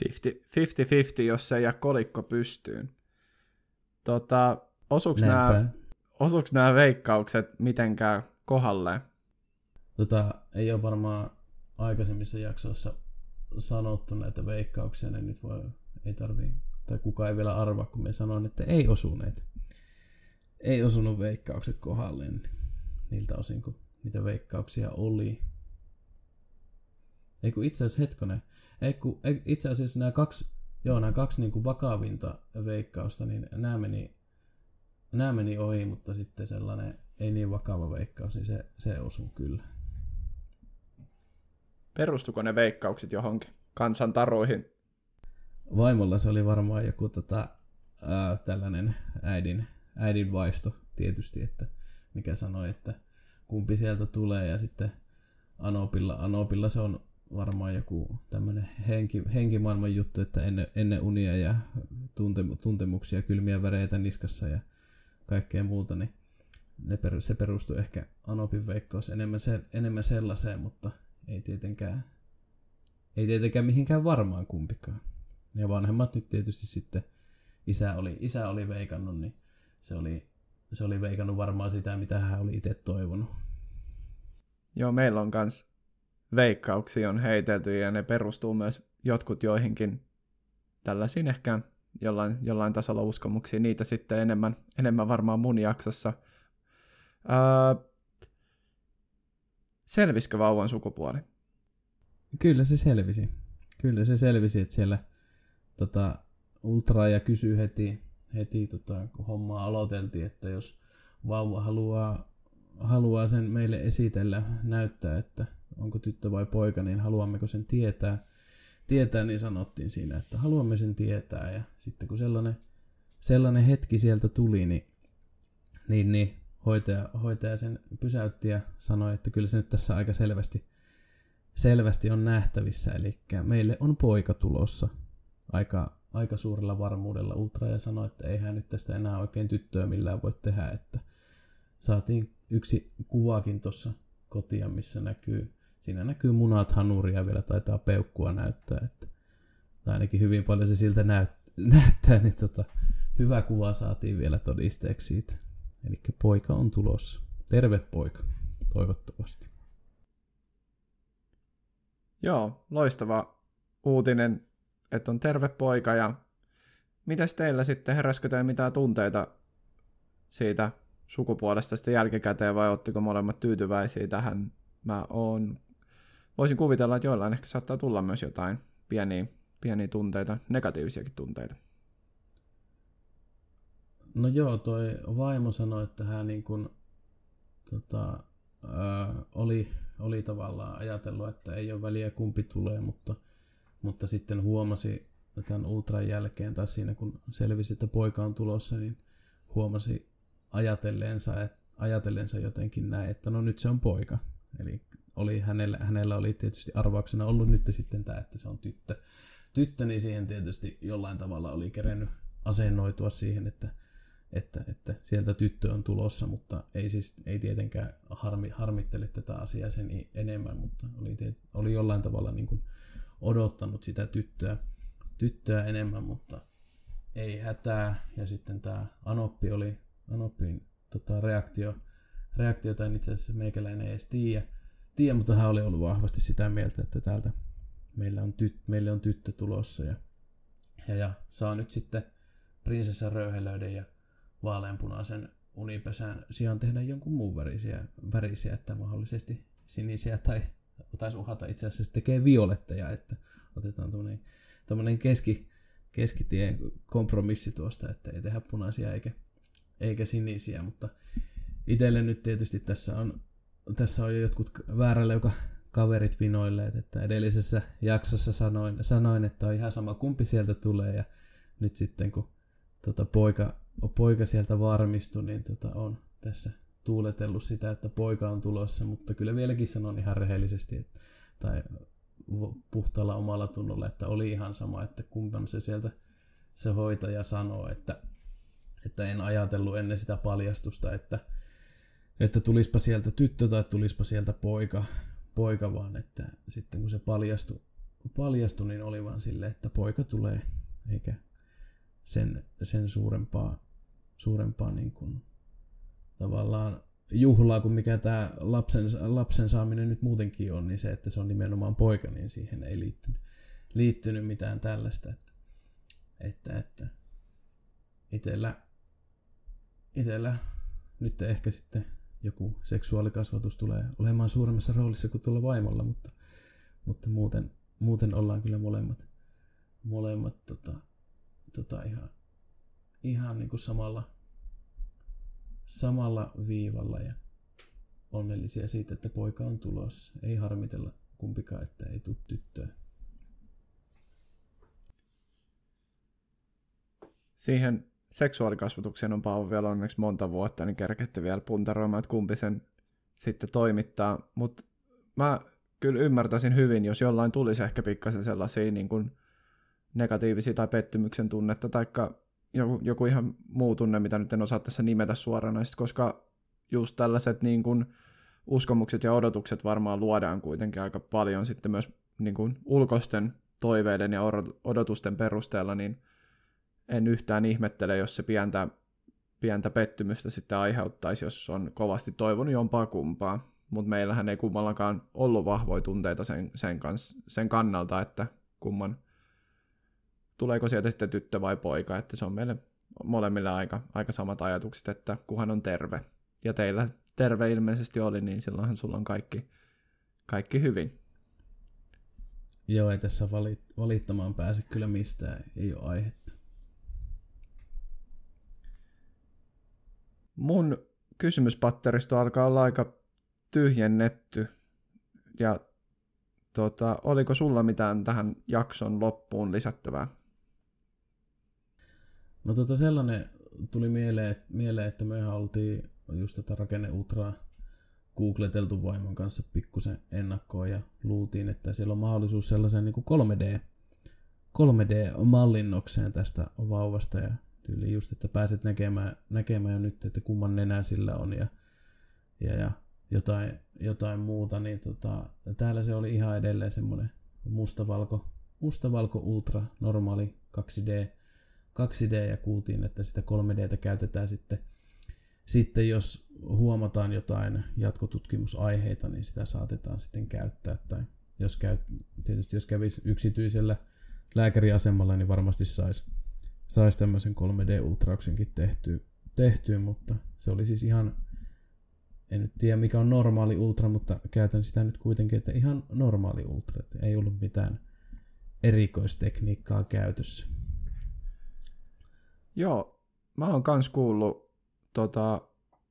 50-50, 0.09 1.21
jos 1.21 1.49
se 1.49 1.57
ei 1.57 1.63
jää 1.63 1.73
kolikko 1.73 2.23
pystyyn. 2.23 2.95
Tota, 4.03 4.57
osuuks 4.89 5.21
nämä, 5.21 5.69
nämä 6.53 6.73
veikkaukset 6.73 7.59
mitenkään 7.59 8.23
kohalleen? 8.45 9.01
Tota, 9.97 10.33
ei 10.55 10.71
ole 10.71 10.81
varmaan 10.81 11.29
aikaisemmissa 11.77 12.39
jaksoissa 12.39 12.93
sanottu 13.57 14.15
näitä 14.15 14.45
veikkauksia, 14.45 15.11
niin 15.11 15.27
nyt 15.27 15.43
voi, 15.43 15.63
ei 16.05 16.13
tarvii, 16.13 16.53
tai 16.85 16.99
kukaan 16.99 17.29
ei 17.29 17.37
vielä 17.37 17.55
arvaa, 17.55 17.85
kun 17.85 18.03
me 18.03 18.13
sanoin, 18.13 18.45
että 18.45 18.63
ei 18.63 18.87
osuneet. 18.87 19.50
Ei 20.63 20.83
osunut 20.83 21.19
veikkaukset 21.19 21.77
kohdalleen 21.77 22.41
niiltä 23.11 23.35
osin, 23.37 23.61
kun 23.61 23.75
niitä 24.03 24.23
veikkauksia 24.23 24.89
oli. 24.89 25.41
Ei 27.43 27.51
kun 27.51 27.63
itse 27.63 27.85
asiassa 27.85 28.01
hetkonen, 28.01 28.43
ei 28.81 28.93
kun, 28.93 29.19
ei, 29.23 29.41
itse 29.45 29.69
asiassa 29.69 29.99
nämä 29.99 30.11
kaksi, 30.11 30.51
joo, 30.83 30.99
nämä 30.99 31.11
kaksi 31.13 31.41
niin 31.41 31.51
kuin 31.51 31.63
vakavinta 31.63 32.39
veikkausta, 32.65 33.25
niin 33.25 33.47
nämä 33.51 33.77
meni, 33.77 34.15
nämä 35.11 35.33
meni 35.33 35.57
ohi, 35.57 35.85
mutta 35.85 36.13
sitten 36.13 36.47
sellainen 36.47 36.99
ei 37.19 37.31
niin 37.31 37.51
vakava 37.51 37.91
veikkaus, 37.91 38.35
niin 38.35 38.45
se, 38.45 38.65
se 38.77 38.99
osuu 38.99 39.29
kyllä. 39.35 39.63
Perustuko 41.93 42.41
ne 42.41 42.55
veikkaukset 42.55 43.11
johonkin 43.11 43.49
kansantaruihin? 43.73 44.65
Vaimolla 45.77 46.17
se 46.17 46.29
oli 46.29 46.45
varmaan 46.45 46.85
joku 46.85 47.09
tota, 47.09 47.49
ää, 48.01 48.37
tällainen 48.37 48.95
äidin, 49.23 49.67
äidin 49.95 50.31
vaisto 50.31 50.75
tietysti, 50.95 51.43
että 51.43 51.65
mikä 52.13 52.35
sanoi, 52.35 52.69
että 52.69 52.93
kumpi 53.47 53.77
sieltä 53.77 54.05
tulee 54.05 54.47
ja 54.47 54.57
sitten 54.57 54.91
Anopilla, 55.59 56.13
Anopilla 56.13 56.69
se 56.69 56.79
on 56.79 56.99
varmaan 57.35 57.75
joku 57.75 58.15
tämmöinen 58.29 58.69
henki, 58.87 59.23
henkimaailman 59.33 59.95
juttu, 59.95 60.21
että 60.21 60.43
ennen, 60.43 60.67
ennen 60.75 61.01
unia 61.01 61.37
ja 61.37 61.55
tunte, 62.15 62.41
tuntemuksia, 62.61 63.21
kylmiä 63.21 63.61
väreitä 63.61 63.97
niskassa 63.97 64.47
ja 64.47 64.59
kaikkea 65.25 65.63
muuta, 65.63 65.95
niin 65.95 66.13
ne 66.77 66.97
per, 66.97 67.21
se 67.21 67.35
perustuu 67.35 67.75
ehkä 67.75 68.05
Anopin 68.27 68.67
veikkaus 68.67 69.09
enemmän, 69.09 69.39
se, 69.39 69.61
enemmän 69.73 70.03
sellaiseen, 70.03 70.59
mutta 70.59 70.91
ei 71.27 71.41
tietenkään, 71.41 72.03
ei 73.17 73.27
tietenkään 73.27 73.65
mihinkään 73.65 74.03
varmaan 74.03 74.47
kumpikaan. 74.47 75.01
Ja 75.55 75.69
vanhemmat 75.69 76.15
nyt 76.15 76.29
tietysti 76.29 76.67
sitten, 76.67 77.03
isä 77.67 77.95
oli, 77.95 78.17
isä 78.19 78.49
oli 78.49 78.67
veikannut, 78.67 79.19
niin 79.19 79.33
se 79.81 79.95
oli, 79.95 80.27
se 80.73 80.83
oli 80.83 81.01
veikannut 81.01 81.37
varmaan 81.37 81.71
sitä, 81.71 81.97
mitä 81.97 82.19
hän 82.19 82.41
oli 82.41 82.53
itse 82.53 82.73
toivonut. 82.73 83.29
Joo, 84.75 84.91
meillä 84.91 85.21
on 85.21 85.31
kans 85.31 85.71
veikkauksia 86.35 87.09
on 87.09 87.19
heitelty 87.19 87.77
ja 87.77 87.91
ne 87.91 88.03
perustuu 88.03 88.53
myös 88.53 88.89
jotkut 89.03 89.43
joihinkin 89.43 90.05
tällaisiin 90.83 91.27
ehkä 91.27 91.59
jollain, 92.01 92.37
jollain 92.41 92.73
tasolla 92.73 93.01
uskomuksiin. 93.01 93.63
Niitä 93.63 93.83
sitten 93.83 94.19
enemmän, 94.19 94.57
enemmän 94.77 95.07
varmaan 95.07 95.39
mun 95.39 95.59
jaksossa 95.59 96.13
Öö, 97.29 97.91
selvisikö 99.85 100.39
vauvan 100.39 100.69
sukupuoli? 100.69 101.19
Kyllä 102.39 102.63
se 102.63 102.77
selvisi. 102.77 103.31
Kyllä 103.81 104.05
se 104.05 104.17
selvisi, 104.17 104.61
että 104.61 104.75
siellä 104.75 105.03
tota, 105.77 106.19
ja 107.11 107.19
kysyy 107.19 107.57
heti, 107.57 108.03
heti 108.35 108.67
tota, 108.67 109.07
kun 109.15 109.25
hommaa 109.25 109.65
aloiteltiin, 109.65 110.25
että 110.25 110.49
jos 110.49 110.79
vauva 111.27 111.61
haluaa, 111.61 112.31
haluaa 112.79 113.27
sen 113.27 113.43
meille 113.43 113.81
esitellä, 113.81 114.43
näyttää, 114.63 115.17
että 115.17 115.45
onko 115.77 115.99
tyttö 115.99 116.31
vai 116.31 116.45
poika, 116.45 116.83
niin 116.83 116.99
haluammeko 116.99 117.47
sen 117.47 117.65
tietää. 117.65 118.25
Tietää, 118.87 119.23
niin 119.23 119.39
sanottiin 119.39 119.89
siinä, 119.89 120.17
että 120.17 120.37
haluamme 120.37 120.77
sen 120.77 120.95
tietää. 120.95 121.51
Ja 121.51 121.61
sitten 121.77 122.07
kun 122.07 122.17
sellainen, 122.17 122.57
sellainen 123.19 123.63
hetki 123.63 123.99
sieltä 123.99 124.29
tuli, 124.29 124.65
niin, 124.65 124.87
niin, 125.87 126.11
niin 126.11 126.41
hoitaja, 126.65 127.09
hoitaja 127.23 127.57
sen 127.57 127.79
pysäytti 127.99 128.47
ja 128.47 128.59
sanoi, 128.77 129.13
että 129.13 129.29
kyllä 129.29 129.47
se 129.47 129.57
nyt 129.57 129.69
tässä 129.69 129.95
aika 129.95 130.13
selvästi, 130.13 130.65
selvästi 131.55 132.11
on 132.11 132.25
nähtävissä. 132.25 132.91
Eli 132.91 133.19
meille 133.43 133.77
on 133.79 133.97
poika 133.97 134.33
tulossa 134.33 134.89
aika, 135.51 136.00
aika 136.13 136.37
suurella 136.37 136.79
varmuudella. 136.79 137.35
Ultra 137.35 137.67
ja 137.67 137.79
sanoi, 137.79 138.05
että 138.05 138.27
eihän 138.27 138.55
nyt 138.55 138.69
tästä 138.69 138.95
enää 138.95 139.19
oikein 139.19 139.47
tyttöä 139.47 139.85
millään 139.85 140.21
voi 140.21 140.33
tehdä. 140.41 140.67
Että 140.67 140.99
saatiin 141.79 142.35
yksi 142.51 142.93
kuvakin 143.07 143.61
tuossa 143.61 143.91
kotia, 144.29 144.69
missä 144.69 144.99
näkyy, 144.99 145.53
siinä 145.79 146.03
näkyy 146.03 146.31
munat, 146.31 146.71
hanuria 146.71 147.25
vielä 147.25 147.41
taitaa 147.41 147.77
peukkua 147.77 148.31
näyttää. 148.31 148.79
Että, 148.83 149.07
tai 149.83 149.93
ainakin 149.93 150.19
hyvin 150.19 150.43
paljon 150.43 150.67
se 150.67 150.75
siltä 150.75 151.03
näyt, 151.03 151.29
näyttää, 151.57 152.19
niin 152.19 152.35
tota, 152.35 152.63
hyvä 153.19 153.41
kuva 153.41 153.73
saatiin 153.73 154.17
vielä 154.17 154.39
todisteeksi 154.39 155.07
siitä. 155.07 155.37
Eli 155.87 155.95
poika 156.21 156.53
on 156.53 156.71
tulossa. 156.71 157.21
Terve 157.49 157.79
poika, 157.79 158.23
toivottavasti. 158.73 159.49
Joo, 162.23 162.65
loistava 162.69 163.41
uutinen, 163.83 164.47
että 164.91 165.11
on 165.11 165.19
terve 165.19 165.49
poika 165.49 165.95
ja 165.95 166.13
mitäs 167.05 167.33
teillä 167.33 167.63
sitten, 167.63 167.95
heräskö 167.95 168.29
teillä 168.29 168.43
mitään 168.43 168.73
tunteita 168.73 169.27
siitä 170.29 170.71
sukupuolesta 171.07 171.75
sitten 171.75 171.93
jälkikäteen 171.93 172.55
vai 172.55 172.69
ottiko 172.69 173.01
molemmat 173.01 173.39
tyytyväisiä 173.39 174.07
tähän? 174.07 174.51
Mä 174.85 175.05
oon, 175.09 175.59
voisin 176.37 176.57
kuvitella, 176.57 176.95
että 176.95 177.07
joillain 177.07 177.33
ehkä 177.33 177.47
saattaa 177.47 177.77
tulla 177.77 178.01
myös 178.01 178.21
jotain 178.21 178.57
pieniä, 178.89 179.25
pieniä 179.61 179.87
tunteita, 179.87 180.37
negatiivisiakin 180.49 181.13
tunteita. 181.15 181.55
No 184.15 184.27
joo, 184.27 184.57
toi 184.57 184.97
vaimo 185.17 185.51
sanoi, 185.51 185.83
että 185.83 186.03
hän 186.03 186.27
niin 186.27 186.43
kuin, 186.43 186.69
tota, 187.69 188.23
ää, 188.73 189.15
oli, 189.35 189.71
oli 189.99 190.23
tavallaan 190.23 190.79
ajatellut, 190.79 191.29
että 191.29 191.53
ei 191.53 191.71
ole 191.71 191.81
väliä 191.81 192.11
kumpi 192.11 192.43
tulee, 192.43 192.79
mutta, 192.79 193.15
mutta 193.81 194.07
sitten 194.07 194.41
huomasi 194.41 195.11
tämän 195.45 195.65
ultran 195.65 196.07
jälkeen, 196.07 196.53
tai 196.53 196.67
siinä 196.67 196.95
kun 196.95 197.21
selvisi, 197.31 197.73
että 197.73 197.87
poika 197.87 198.25
on 198.25 198.35
tulossa, 198.35 198.77
niin 198.77 198.97
huomasi 199.55 200.09
ajatelleensa, 200.51 201.41
että, 201.41 201.57
ajatelleensa 201.77 202.39
jotenkin 202.39 202.89
näin, 202.89 203.09
että 203.09 203.29
no 203.29 203.41
nyt 203.41 203.59
se 203.59 203.69
on 203.69 203.79
poika. 203.79 204.17
Eli 204.59 204.81
oli, 205.15 205.39
hänellä, 205.39 205.77
hänellä 205.77 206.15
oli 206.15 206.33
tietysti 206.33 206.71
arvauksena 206.75 207.25
ollut 207.25 207.49
nyt 207.49 207.61
sitten 207.69 208.03
tämä, 208.03 208.19
että 208.19 208.37
se 208.37 208.49
on 208.49 208.57
tyttö. 208.57 208.95
Tyttö, 209.53 209.85
niin 209.85 210.01
siihen 210.01 210.27
tietysti 210.27 210.77
jollain 210.81 211.17
tavalla 211.17 211.51
oli 211.51 211.71
kerennyt 211.71 212.09
asennoitua 212.45 213.09
siihen, 213.09 213.47
että 213.47 213.69
että, 214.33 214.63
että 214.67 214.95
sieltä 215.03 215.33
tyttö 215.33 215.73
on 215.73 215.83
tulossa, 215.83 216.27
mutta 216.27 216.63
ei 216.75 216.89
siis 216.89 217.15
ei 217.25 217.39
tietenkään 217.39 217.93
harmi, 218.09 218.49
harmittele 218.49 219.07
tätä 219.07 219.35
asiaa 219.35 219.69
sen 219.69 220.05
enemmän, 220.15 220.57
mutta 220.57 220.87
oli, 220.97 221.17
oli 221.53 221.73
jollain 221.73 222.01
tavalla 222.01 222.31
niin 222.31 222.45
kuin 222.45 222.63
odottanut 223.21 223.83
sitä 223.83 224.07
tyttöä, 224.07 224.57
tyttöä 225.17 225.63
enemmän, 225.63 226.03
mutta 226.03 226.41
ei 227.15 227.39
hätää. 227.39 228.07
Ja 228.17 228.27
sitten 228.27 228.61
tämä 228.61 228.85
Anoppi 229.05 229.51
oli, 229.51 229.77
Anoppin 230.11 230.67
tota, 230.89 231.21
reaktio, 231.21 231.75
reaktiota 232.37 232.85
en 232.85 232.95
itse 232.95 233.11
asiassa 233.11 233.33
meikäläinen 233.33 233.81
ei 233.81 233.91
edes 233.91 234.09
tiedä, 234.09 234.47
tiedä, 234.95 235.13
mutta 235.13 235.35
hän 235.35 235.49
oli 235.49 235.61
ollut 235.61 235.79
vahvasti 235.81 236.21
sitä 236.21 236.49
mieltä, 236.49 236.81
että 236.81 237.01
täältä 237.01 237.31
meillä 237.95 238.23
on, 238.23 238.33
tyt, 238.33 238.67
meille 238.67 238.91
on 238.91 239.01
tyttö 239.01 239.31
tulossa 239.31 239.83
ja, 239.83 239.95
ja, 240.87 240.95
ja 240.95 241.13
saa 241.29 241.55
nyt 241.55 241.71
sitten 241.71 242.03
prinsessan 242.63 243.11
röyhelöiden 243.11 243.73
ja 243.73 243.83
vaaleanpunaisen 244.43 245.29
unipesän 245.53 246.25
sijaan 246.31 246.59
tehdä 246.59 246.81
jonkun 246.81 247.13
muun 247.13 247.35
värisiä, 247.35 247.85
värisiä 248.13 248.53
että 248.53 248.75
mahdollisesti 248.75 249.45
sinisiä 249.65 250.17
tai 250.17 250.41
taisi 250.97 251.17
uhata 251.17 251.45
itse 251.45 251.67
asiassa 251.67 251.93
tekee 251.93 252.23
violetteja, 252.23 252.89
että 252.89 253.15
otetaan 253.55 253.91
tämmöinen 254.65 254.97
keski, 254.97 255.47
keskitie 255.91 256.57
kompromissi 256.85 257.51
tuosta, 257.51 257.89
että 257.89 258.11
ei 258.11 258.21
tehdä 258.21 258.41
punaisia 258.41 258.93
eikä, 258.93 259.11
eikä 259.79 260.05
sinisiä, 260.05 260.63
mutta 260.63 260.89
itselle 261.67 262.01
nyt 262.01 262.23
tietysti 262.23 262.59
tässä 262.59 262.97
on, 262.97 263.21
tässä 263.75 264.05
on 264.05 264.15
jo 264.15 264.21
jotkut 264.21 264.51
väärälle, 264.77 265.13
joka 265.13 265.31
kaverit 265.71 266.19
vinoilleet, 266.19 266.75
että 266.75 267.01
edellisessä 267.01 267.61
jaksossa 267.81 268.33
sanoin, 268.33 268.77
sanoin, 268.81 269.23
että 269.25 269.47
on 269.47 269.53
ihan 269.53 269.71
sama 269.71 269.93
kumpi 269.93 270.25
sieltä 270.25 270.53
tulee 270.53 270.95
ja 270.95 271.03
nyt 271.59 271.75
sitten 271.75 272.11
kun 272.11 272.29
tota, 272.81 273.05
poika 273.05 273.61
poika 273.95 274.25
sieltä 274.25 274.59
varmistui, 274.59 275.23
niin 275.23 275.43
tota, 275.43 275.73
on 275.73 275.97
tässä 276.21 276.51
tuuletellut 276.83 277.43
sitä, 277.43 277.71
että 277.71 277.89
poika 277.89 278.29
on 278.29 278.41
tulossa, 278.41 278.85
mutta 278.85 279.13
kyllä 279.13 279.35
vieläkin 279.35 279.67
sanon 279.67 279.99
ihan 279.99 280.17
rehellisesti, 280.17 280.75
että, 280.77 280.99
tai 281.39 281.63
puhtaalla 282.71 283.15
omalla 283.15 283.47
tunnolla, 283.47 283.87
että 283.87 284.07
oli 284.07 284.31
ihan 284.31 284.53
sama, 284.53 284.83
että 284.83 285.03
kumpan 285.03 285.47
se 285.47 285.59
sieltä 285.59 285.91
se 286.55 286.69
hoitaja 286.69 287.23
sanoo, 287.23 287.69
että, 287.69 288.01
että 288.85 289.05
en 289.05 289.21
ajatellut 289.21 289.77
ennen 289.77 289.97
sitä 289.97 290.17
paljastusta, 290.17 290.93
että, 290.93 291.19
että 292.19 292.39
tulispa 292.39 292.79
sieltä 292.79 293.11
tyttö 293.11 293.47
tai 293.47 293.63
tulispa 293.63 294.03
sieltä 294.03 294.33
poika, 294.33 294.83
poika 295.35 295.73
vaan, 295.73 295.95
että 295.95 296.29
sitten 296.49 296.81
kun 296.81 296.89
se 296.89 296.99
paljastui, 296.99 297.61
paljastui 298.17 298.67
niin 298.67 298.83
oli 298.83 299.03
vaan 299.03 299.21
sille, 299.21 299.47
että 299.47 299.69
poika 299.69 300.03
tulee, 300.03 300.41
eikä 300.89 301.13
sen, 302.03 302.45
sen 302.63 302.89
suurempaa, 302.89 303.59
suurempaa 304.17 304.71
niin 304.71 304.91
kuin, 304.91 305.23
tavallaan 306.21 306.83
juhlaa 307.11 307.61
kuin 307.61 307.73
mikä 307.73 307.97
tämä 307.97 308.31
lapsen, 308.39 308.83
lapsen 309.01 309.49
saaminen 309.49 309.89
nyt 309.89 310.01
muutenkin 310.01 310.53
on, 310.53 310.67
niin 310.67 310.79
se, 310.79 310.91
että 310.91 311.09
se 311.09 311.19
on 311.19 311.27
nimenomaan 311.27 311.75
poika, 311.75 312.11
niin 312.11 312.29
siihen 312.29 312.63
ei 312.63 312.79
liittynyt, 312.79 313.21
liittynyt 313.73 314.25
mitään 314.25 314.59
tällaista. 314.59 315.09
Että, 315.09 315.31
että, 316.19 316.59
että 316.59 316.87
itellä, 318.11 318.61
itellä 319.95 320.37
nyt 320.99 321.21
ehkä 321.21 321.51
sitten 321.51 321.85
joku 322.23 322.55
seksuaalikasvatus 322.63 323.57
tulee 323.57 323.83
olemaan 323.99 324.29
suuremmassa 324.29 324.73
roolissa 324.73 325.09
kuin 325.09 325.21
tuolla 325.21 325.41
vaimolla, 325.41 325.83
mutta, 325.83 326.09
mutta 326.85 327.09
muuten, 327.09 327.51
muuten 327.79 328.15
ollaan 328.15 328.41
kyllä 328.41 328.57
molemmat, 328.57 329.07
molemmat 329.83 330.45
tota, 330.45 330.73
tota 331.55 331.83
ihan, 331.83 332.09
ihan 333.03 333.39
niin 333.39 333.49
kuin 333.49 333.59
samalla, 333.59 334.20
samalla 335.71 336.31
viivalla 336.47 336.99
ja 336.99 337.13
onnellisia 338.11 338.67
siitä, 338.67 338.93
että 338.93 339.09
poika 339.09 339.43
on 339.43 339.59
tulossa. 339.59 340.13
Ei 340.23 340.35
harmitella 340.35 340.93
kumpikaan, 341.17 341.63
että 341.63 341.85
ei 341.85 341.99
tule 341.99 342.15
tyttöä. 342.27 342.67
Siihen 347.35 347.91
seksuaalikasvatukseen 348.11 349.13
on 349.13 349.21
Paavo 349.21 349.49
vielä 349.49 349.69
onneksi 349.69 349.99
monta 349.99 350.31
vuotta, 350.31 350.65
niin 350.65 350.75
kerkette 350.75 351.23
vielä 351.23 351.41
puntaroimaan, 351.41 351.99
että 351.99 352.09
kumpi 352.09 352.35
sen 352.35 352.61
sitten 353.15 353.49
toimittaa. 353.51 354.31
Mutta 354.35 354.63
mä 355.15 355.39
kyllä 355.79 356.01
ymmärtäisin 356.01 356.55
hyvin, 356.55 356.85
jos 356.85 357.01
jollain 357.01 357.31
tulisi 357.31 357.63
ehkä 357.63 357.83
pikkasen 357.83 358.23
sellaisia 358.23 358.71
niin 358.71 358.89
kuin 358.89 359.11
negatiivisia 359.93 360.53
tai 360.53 360.67
pettymyksen 360.67 361.29
tunnetta, 361.29 361.69
tai 361.69 361.85
joku, 362.53 362.79
joku 362.81 363.05
ihan 363.05 363.35
muu 363.47 363.75
tunne, 363.75 363.99
mitä 363.99 364.19
nyt 364.19 364.33
en 364.33 364.41
osaa 364.41 364.59
tässä 364.59 364.83
nimetä 364.83 365.15
suoranaisesti, 365.15 365.77
koska 365.77 366.23
just 366.71 366.95
tällaiset 366.95 367.41
niin 367.41 367.63
kuin, 367.63 367.85
uskomukset 368.47 369.03
ja 369.03 369.13
odotukset 369.13 369.63
varmaan 369.63 369.99
luodaan 369.99 370.41
kuitenkin 370.41 370.81
aika 370.81 370.99
paljon 370.99 371.45
sitten 371.45 371.71
myös 371.71 371.89
niin 372.19 372.33
kuin, 372.33 372.57
ulkoisten 372.65 373.33
toiveiden 373.61 374.13
ja 374.13 374.21
odotusten 374.63 375.15
perusteella, 375.15 375.75
niin 375.75 376.01
en 376.87 377.07
yhtään 377.07 377.45
ihmettele, 377.45 377.97
jos 377.97 378.15
se 378.15 378.23
pientä, 378.23 378.67
pientä 379.39 379.69
pettymystä 379.69 380.29
sitten 380.29 380.57
aiheuttaisi, 380.57 381.25
jos 381.25 381.49
on 381.49 381.71
kovasti 381.73 382.11
toivonut 382.11 382.53
jompaa 382.53 382.85
kumpaa. 382.85 383.51
Mutta 383.69 383.89
meillähän 383.89 384.29
ei 384.29 384.37
kummallakaan 384.37 385.01
ollut 385.13 385.45
vahvoja 385.45 385.81
tunteita 385.81 386.23
sen, 386.23 386.51
sen, 386.55 386.79
kans, 386.79 387.15
sen 387.27 387.49
kannalta, 387.49 388.01
että 388.01 388.27
kumman, 388.59 388.97
tuleeko 390.41 390.69
sieltä 390.69 390.89
sitten 390.89 391.09
tyttö 391.09 391.41
vai 391.41 391.57
poika, 391.57 391.97
että 391.97 392.17
se 392.17 392.25
on 392.25 392.33
meille 392.33 392.57
molemmille 393.03 393.49
aika, 393.49 393.81
aika 393.93 394.11
samat 394.11 394.41
ajatukset, 394.41 394.87
että 394.87 395.17
kuhan 395.27 395.51
on 395.51 395.61
terve. 395.61 396.01
Ja 396.43 396.53
teillä 396.53 396.89
terve 397.15 397.51
ilmeisesti 397.51 397.99
oli, 397.99 398.21
niin 398.21 398.41
silloinhan 398.41 398.77
sulla 398.77 398.97
on 398.97 399.03
kaikki, 399.03 399.49
kaikki 400.25 400.61
hyvin. 400.61 400.99
Joo, 402.67 402.91
ei 402.91 402.97
tässä 402.97 403.25
valit- 403.25 403.73
valittamaan 403.77 404.33
pääse 404.33 404.61
kyllä 404.61 404.87
mistään, 404.87 405.43
ei 405.55 405.73
ole 405.73 405.89
aihetta. 405.89 406.33
Mun 410.35 410.77
kysymyspatteristo 411.17 412.17
alkaa 412.17 412.47
olla 412.47 412.63
aika 412.63 412.93
tyhjennetty. 413.51 414.47
Ja 415.39 415.59
tota, 416.53 416.97
oliko 417.03 417.35
sulla 417.35 417.63
mitään 417.63 418.03
tähän 418.03 418.35
jakson 418.47 418.99
loppuun 418.99 419.51
lisättävää? 419.51 420.20
No 422.43 422.53
tota 422.53 422.75
sellainen 422.75 423.29
tuli 423.71 423.89
mieleen, 423.89 424.35
mieleen 424.49 424.87
että 424.87 425.05
mehän 425.05 425.33
oltiin 425.33 425.83
just 426.13 426.35
tätä 426.35 426.55
rakenne 426.55 426.91
ultraa 426.91 427.33
googleteltu 428.17 428.83
vaimon 428.83 429.15
kanssa 429.15 429.43
pikkusen 429.53 430.01
ennakkoon 430.11 430.69
ja 430.69 430.81
luultiin, 431.03 431.49
että 431.49 431.73
siellä 431.73 431.91
on 431.91 431.97
mahdollisuus 431.97 432.49
sellaisen 432.49 432.85
niin 432.85 432.93
kuin 432.93 433.05
3D, 433.05 433.59
3D-mallinnokseen 434.57 436.13
tästä 436.13 436.47
vauvasta 436.57 437.19
ja 437.19 437.31
tyyli 437.63 437.91
just, 437.91 438.11
että 438.11 438.27
pääset 438.27 438.63
näkemään, 438.63 439.17
näkemään 439.29 439.73
jo 439.73 439.79
nyt, 439.79 440.05
että 440.05 440.21
kumman 440.21 440.55
nenä 440.55 440.83
sillä 440.83 441.15
on 441.15 441.33
ja, 441.33 441.47
ja, 442.39 442.53
ja 442.53 442.71
jotain, 443.11 443.59
jotain 443.79 444.19
muuta, 444.19 444.59
niin 444.59 444.79
tota, 444.79 445.29
täällä 445.57 445.83
se 445.83 445.95
oli 445.95 446.15
ihan 446.15 446.37
edelleen 446.37 446.71
semmoinen 446.71 447.11
mustavalko, 447.49 448.29
mustavalko 448.59 449.19
ultra 449.19 449.63
normaali 449.79 450.37
2D, 450.57 451.20
2D 451.79 452.13
ja 452.29 452.37
kuultiin, 452.37 452.83
että 452.83 453.03
sitä 453.03 453.21
3Dtä 453.21 453.77
käytetään 453.77 454.27
sitten, 454.27 454.59
sitten 455.45 455.89
jos 455.89 456.27
huomataan 456.47 457.13
jotain 457.13 457.63
jatkotutkimusaiheita, 457.77 459.09
niin 459.09 459.23
sitä 459.23 459.45
saatetaan 459.45 459.99
sitten 459.99 460.27
käyttää. 460.27 460.77
Tai 460.87 461.03
jos 461.39 461.57
käy, 461.57 461.77
tietysti 462.23 462.55
jos 462.55 462.65
kävisi 462.65 463.01
yksityisellä 463.05 463.75
lääkäriasemalla, 464.35 465.17
niin 465.17 465.27
varmasti 465.27 465.65
saisi 465.65 466.03
sais 466.67 466.97
tämmöisen 466.97 467.35
3D-ultrauksenkin 467.35 468.51
tehtyä, 468.55 468.99
tehtyä, 469.35 469.79
mutta 469.79 470.15
se 470.39 470.51
oli 470.51 470.65
siis 470.65 470.83
ihan, 470.83 471.15
en 472.31 472.41
nyt 472.41 472.53
tiedä 472.57 472.77
mikä 472.77 472.99
on 472.99 473.09
normaali 473.09 473.57
ultra, 473.57 473.89
mutta 473.89 474.19
käytän 474.31 474.63
sitä 474.63 474.83
nyt 474.83 474.97
kuitenkin, 474.97 475.37
että 475.37 475.51
ihan 475.51 475.83
normaali 475.91 476.45
ultra, 476.45 476.79
että 476.79 476.99
ei 477.01 477.15
ollut 477.15 477.41
mitään 477.41 477.79
erikoistekniikkaa 478.63 479.83
käytössä. 479.83 480.47
Joo, 482.55 482.99
mä 483.37 483.47
oon 483.47 483.63
kans 483.63 483.89
kuullut 483.89 484.51
tota, 484.93 485.41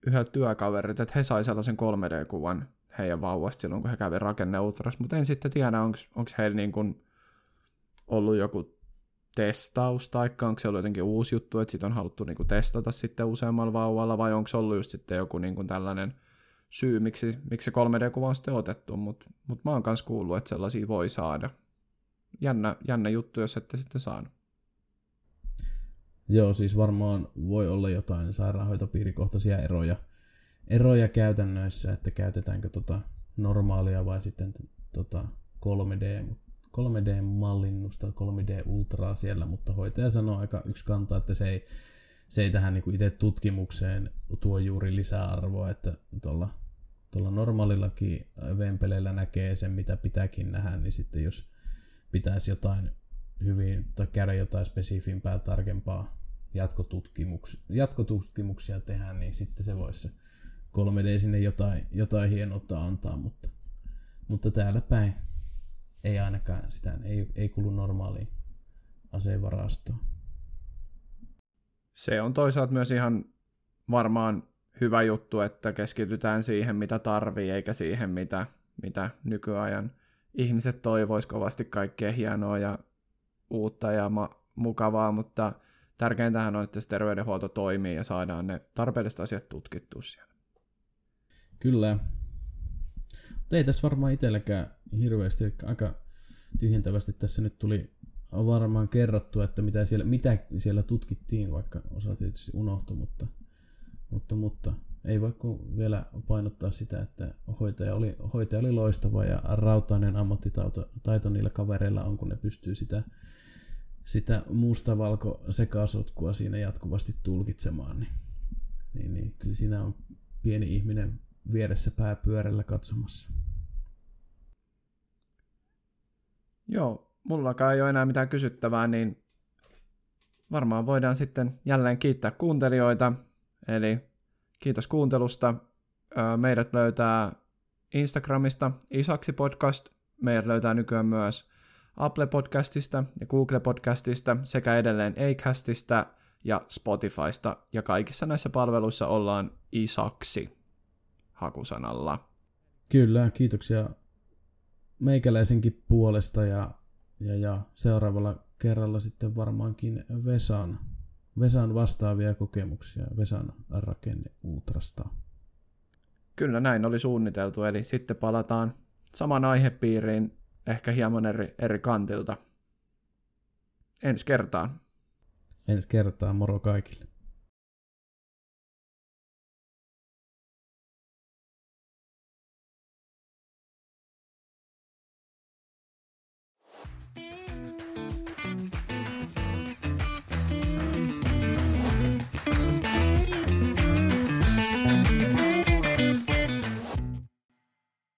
yhdeltä 0.07 0.33
työkaverit, 0.33 1.01
että 1.01 1.13
he 1.17 1.23
sai 1.23 1.45
sellaisen 1.45 1.77
3D-kuvan 1.77 2.69
heidän 2.99 3.21
vauvasta 3.21 3.61
silloin, 3.61 3.83
kun 3.83 3.91
he 3.91 3.97
kävi 3.97 4.19
rakenneultras, 4.19 4.99
mutta 4.99 5.17
en 5.17 5.27
sitten 5.27 5.51
tiedä, 5.51 5.83
onko 5.83 6.31
heillä 6.39 6.57
niin 6.57 6.73
kuin 6.73 7.05
ollut 8.07 8.37
joku 8.37 8.79
testaus, 9.35 10.09
tai 10.09 10.31
onko 10.43 10.61
se 10.61 10.69
ollut 10.69 10.79
jotenkin 10.79 11.03
uusi 11.03 11.35
juttu, 11.35 11.59
että 11.59 11.73
sit 11.73 11.85
on 11.85 11.93
haluttu 11.93 12.25
niin 12.25 12.47
testata 12.47 12.93
sitten 12.93 13.27
useammalla 13.27 13.73
vauvalla, 13.73 14.19
vai 14.19 14.33
onko 14.33 14.49
se 14.49 14.57
ollut 14.57 14.77
just 14.77 14.91
sitten 14.91 15.19
joku 15.19 15.39
niin 15.39 15.67
tällainen 15.67 16.15
syy, 16.71 17.01
miksi, 17.01 17.39
miksi 17.51 17.65
se 17.65 17.71
3D-kuva 17.71 18.29
on 18.29 18.35
sitten 18.35 18.55
otettu, 18.55 18.97
mutta 18.97 19.27
mut 19.47 19.65
mä 19.65 19.71
oon 19.71 19.83
myös 19.87 20.03
kuullut, 20.03 20.37
että 20.37 20.49
sellaisia 20.49 20.89
voi 20.89 21.09
saada. 21.09 21.51
Jännä, 22.41 22.77
jännä 22.89 23.09
juttu, 23.09 23.41
jos 23.41 23.57
ette 23.57 23.77
sitten 23.77 24.01
saanut. 24.01 24.33
Joo, 26.33 26.53
siis 26.53 26.77
varmaan 26.77 27.29
voi 27.49 27.69
olla 27.69 27.91
jotain 27.91 28.33
sairaanhoitopiirikohtaisia 28.33 29.59
eroja, 29.59 29.97
eroja 30.69 31.09
käytännöissä, 31.09 31.93
että 31.93 32.11
käytetäänkö 32.11 32.69
tota 32.69 33.01
normaalia 33.37 34.05
vai 34.05 34.23
sitten 34.23 34.55
tota 34.93 35.29
3D, 35.67 36.35
3D-mallinnusta, 36.77 38.07
3D-ultraa 38.07 39.15
siellä, 39.15 39.47
mutta 39.47 39.73
hoitaja 39.73 40.11
sanoo 40.11 40.39
aika 40.39 40.63
yksi 40.65 40.85
kantaa, 40.85 41.19
että 41.19 41.35
se 41.35 41.49
ei, 41.49 41.65
se 42.29 42.43
ei 42.43 42.51
tähän 42.51 42.75
niin 42.75 42.95
itse 42.95 43.11
tutkimukseen 43.11 44.11
tuo 44.41 44.59
juuri 44.59 44.97
lisäarvoa, 44.97 45.71
että 45.71 45.97
tuolla, 46.23 46.49
tuolla 47.11 47.31
normaalillakin 47.31 48.27
vempeleillä 48.59 49.13
näkee 49.13 49.57
sen, 49.57 49.73
mitä 49.73 49.97
pitääkin 49.97 50.53
nähdä, 50.53 50.77
niin 50.77 50.93
sitten 50.93 51.25
jos 51.25 51.51
pitäisi 52.13 52.51
jotain 52.51 52.91
hyvin, 53.45 53.85
tai 53.95 54.07
käydä 54.07 54.33
jotain 54.33 54.67
spesifimpää, 54.67 55.39
tarkempaa 55.39 56.20
jatkotutkimuksia, 56.55 57.61
jatkotutkimuksia 57.69 58.81
tehdä, 58.81 59.13
niin 59.13 59.35
sitten 59.35 59.65
se 59.65 59.77
voisi 59.77 60.01
se 60.01 60.15
3D 60.79 61.19
sinne 61.19 61.39
jotain, 61.39 61.87
jotain 61.93 62.31
hienoutta 62.31 62.85
antaa, 62.85 63.17
mutta, 63.17 63.49
mutta 64.29 64.51
täällä 64.51 64.81
päin 64.81 65.15
ei 66.05 66.19
ainakaan 66.19 66.71
sitä, 66.71 66.99
ei, 67.05 67.27
ei 67.35 67.49
kulu 67.49 67.71
normaaliin 67.71 68.29
asevarastoon. 69.13 70.01
Se 71.93 72.23
on 72.23 72.35
toisaalta 72.35 72.73
myös 72.73 72.91
ihan 72.91 73.25
varmaan 73.91 74.43
hyvä 74.81 75.03
juttu, 75.03 75.41
että 75.41 75.73
keskitytään 75.73 76.43
siihen, 76.43 76.77
mitä 76.77 76.99
tarvii, 76.99 77.51
eikä 77.51 77.73
siihen, 77.73 78.11
mitä, 78.11 78.47
mitä 78.83 79.11
nykyajan 79.25 79.93
ihmiset 80.35 80.83
toivois 80.83 81.27
kovasti 81.27 81.65
kaikkea 81.65 82.13
hienoa 82.13 82.59
ja 82.59 82.79
uutta 83.51 83.93
ja 83.93 84.09
ma- 84.09 84.45
mukavaa, 84.55 85.13
mutta 85.13 85.53
tärkeintähän 86.01 86.57
on, 86.57 86.65
että 86.65 86.81
se 86.81 86.89
terveydenhuolto 86.89 87.49
toimii 87.49 87.95
ja 87.95 88.05
saadaan 88.05 88.47
ne 88.47 88.61
tarpeelliset 88.75 89.21
asiat 89.21 89.49
tutkittua 89.49 90.03
siellä. 90.03 90.35
Kyllä. 91.59 91.99
Mutta 93.39 93.57
ei 93.57 93.65
tässä 93.65 93.83
varmaan 93.83 94.13
itselläkään 94.13 94.75
hirveästi, 94.99 95.45
eli 95.45 95.55
aika 95.65 95.95
tyhjentävästi 96.59 97.13
tässä 97.13 97.43
nyt 97.43 97.59
tuli 97.59 97.91
varmaan 98.33 98.89
kerrottu, 98.89 99.41
että 99.41 99.63
mitä 99.63 99.85
siellä, 99.85 100.05
mitä 100.05 100.39
siellä 100.59 100.83
tutkittiin, 100.83 101.53
vaikka 101.53 101.83
osa 101.91 102.17
tietysti 102.17 102.51
unohtui, 102.55 102.97
mutta, 102.97 103.27
mutta, 104.11 104.35
mutta 104.35 104.73
ei 105.05 105.21
voi 105.21 105.33
kuin 105.33 105.77
vielä 105.77 106.05
painottaa 106.27 106.71
sitä, 106.71 107.03
että 107.03 107.35
hoitaja 107.61 107.95
oli, 107.95 108.17
hoitaja 108.35 108.61
oli 108.61 108.73
loistava 108.73 109.25
ja 109.25 109.43
rautainen 109.45 110.17
ammattitaito 110.17 110.91
taito 111.03 111.31
niillä 111.31 111.51
kavereilla 111.51 112.05
on, 112.05 112.19
kun 112.19 112.29
ne 112.29 112.37
pystyy 112.37 112.75
sitä 112.75 113.03
sitä 114.11 114.43
mustavalko 114.49 115.41
sekasotkua 115.51 116.33
siinä 116.33 116.59
jatkuvasti 116.59 117.17
tulkitsemaan, 117.23 118.01
niin, 118.01 118.13
niin, 118.95 119.15
niin 119.15 119.35
kyllä 119.39 119.55
siinä 119.55 119.83
on 119.83 119.95
pieni 120.43 120.75
ihminen 120.75 121.21
vieressä 121.53 121.91
pääpyörällä 121.91 122.65
katsomassa. 122.65 123.33
Joo, 126.69 127.13
mullakaan 127.25 127.75
ei 127.75 127.81
ole 127.81 127.91
enää 127.91 128.07
mitään 128.07 128.29
kysyttävää, 128.29 128.87
niin 128.87 129.23
varmaan 130.51 130.87
voidaan 130.87 131.17
sitten 131.17 131.61
jälleen 131.65 131.99
kiittää 131.99 132.31
kuuntelijoita. 132.31 133.13
Eli 133.69 133.99
kiitos 134.59 134.87
kuuntelusta. 134.87 135.55
Meidät 136.37 136.73
löytää 136.73 137.33
Instagramista 137.95 138.71
Isaksi 138.91 139.33
Podcast. 139.33 139.89
Meidät 140.23 140.47
löytää 140.47 140.75
nykyään 140.75 141.07
myös 141.07 141.50
Apple 142.01 142.27
Podcastista 142.27 143.05
ja 143.21 143.27
Google 143.27 143.61
Podcastista 143.61 144.37
sekä 144.45 144.79
edelleen 144.79 145.15
Acastista 145.31 146.07
ja 146.45 146.61
Spotifysta 146.69 147.57
ja 147.73 147.83
kaikissa 147.83 148.27
näissä 148.27 148.51
palveluissa 148.51 149.07
ollaan 149.07 149.51
Isaksi 149.73 150.59
hakusanalla. 151.33 152.29
Kyllä, 152.91 153.31
kiitoksia 153.31 153.91
meikäläisenkin 154.99 155.83
puolesta 155.89 156.45
ja, 156.45 156.71
ja, 157.21 157.37
ja 157.37 157.61
seuraavalla 157.75 158.45
kerralla 158.59 159.01
sitten 159.01 159.37
varmaankin 159.37 160.05
Vesan, 160.25 160.79
Vesan 161.41 161.75
vastaavia 161.75 162.35
kokemuksia 162.35 163.07
Vesan 163.17 163.53
rakenne 163.71 164.31
Ultrasta. 164.43 165.09
Kyllä 166.37 166.61
näin 166.61 166.85
oli 166.85 166.99
suunniteltu, 166.99 167.65
eli 167.65 167.85
sitten 167.85 168.17
palataan 168.17 168.75
saman 169.15 169.45
aihepiiriin 169.45 170.40
ehkä 170.67 170.93
hieman 170.93 171.27
eri, 171.27 171.55
eri 171.59 171.79
kantilta. 171.79 172.37
Ensi 174.03 174.25
kertaan. 174.25 174.81
Ensi 175.69 175.89
kertaa, 175.89 176.33
moro 176.33 176.61
kaikille. 176.61 177.10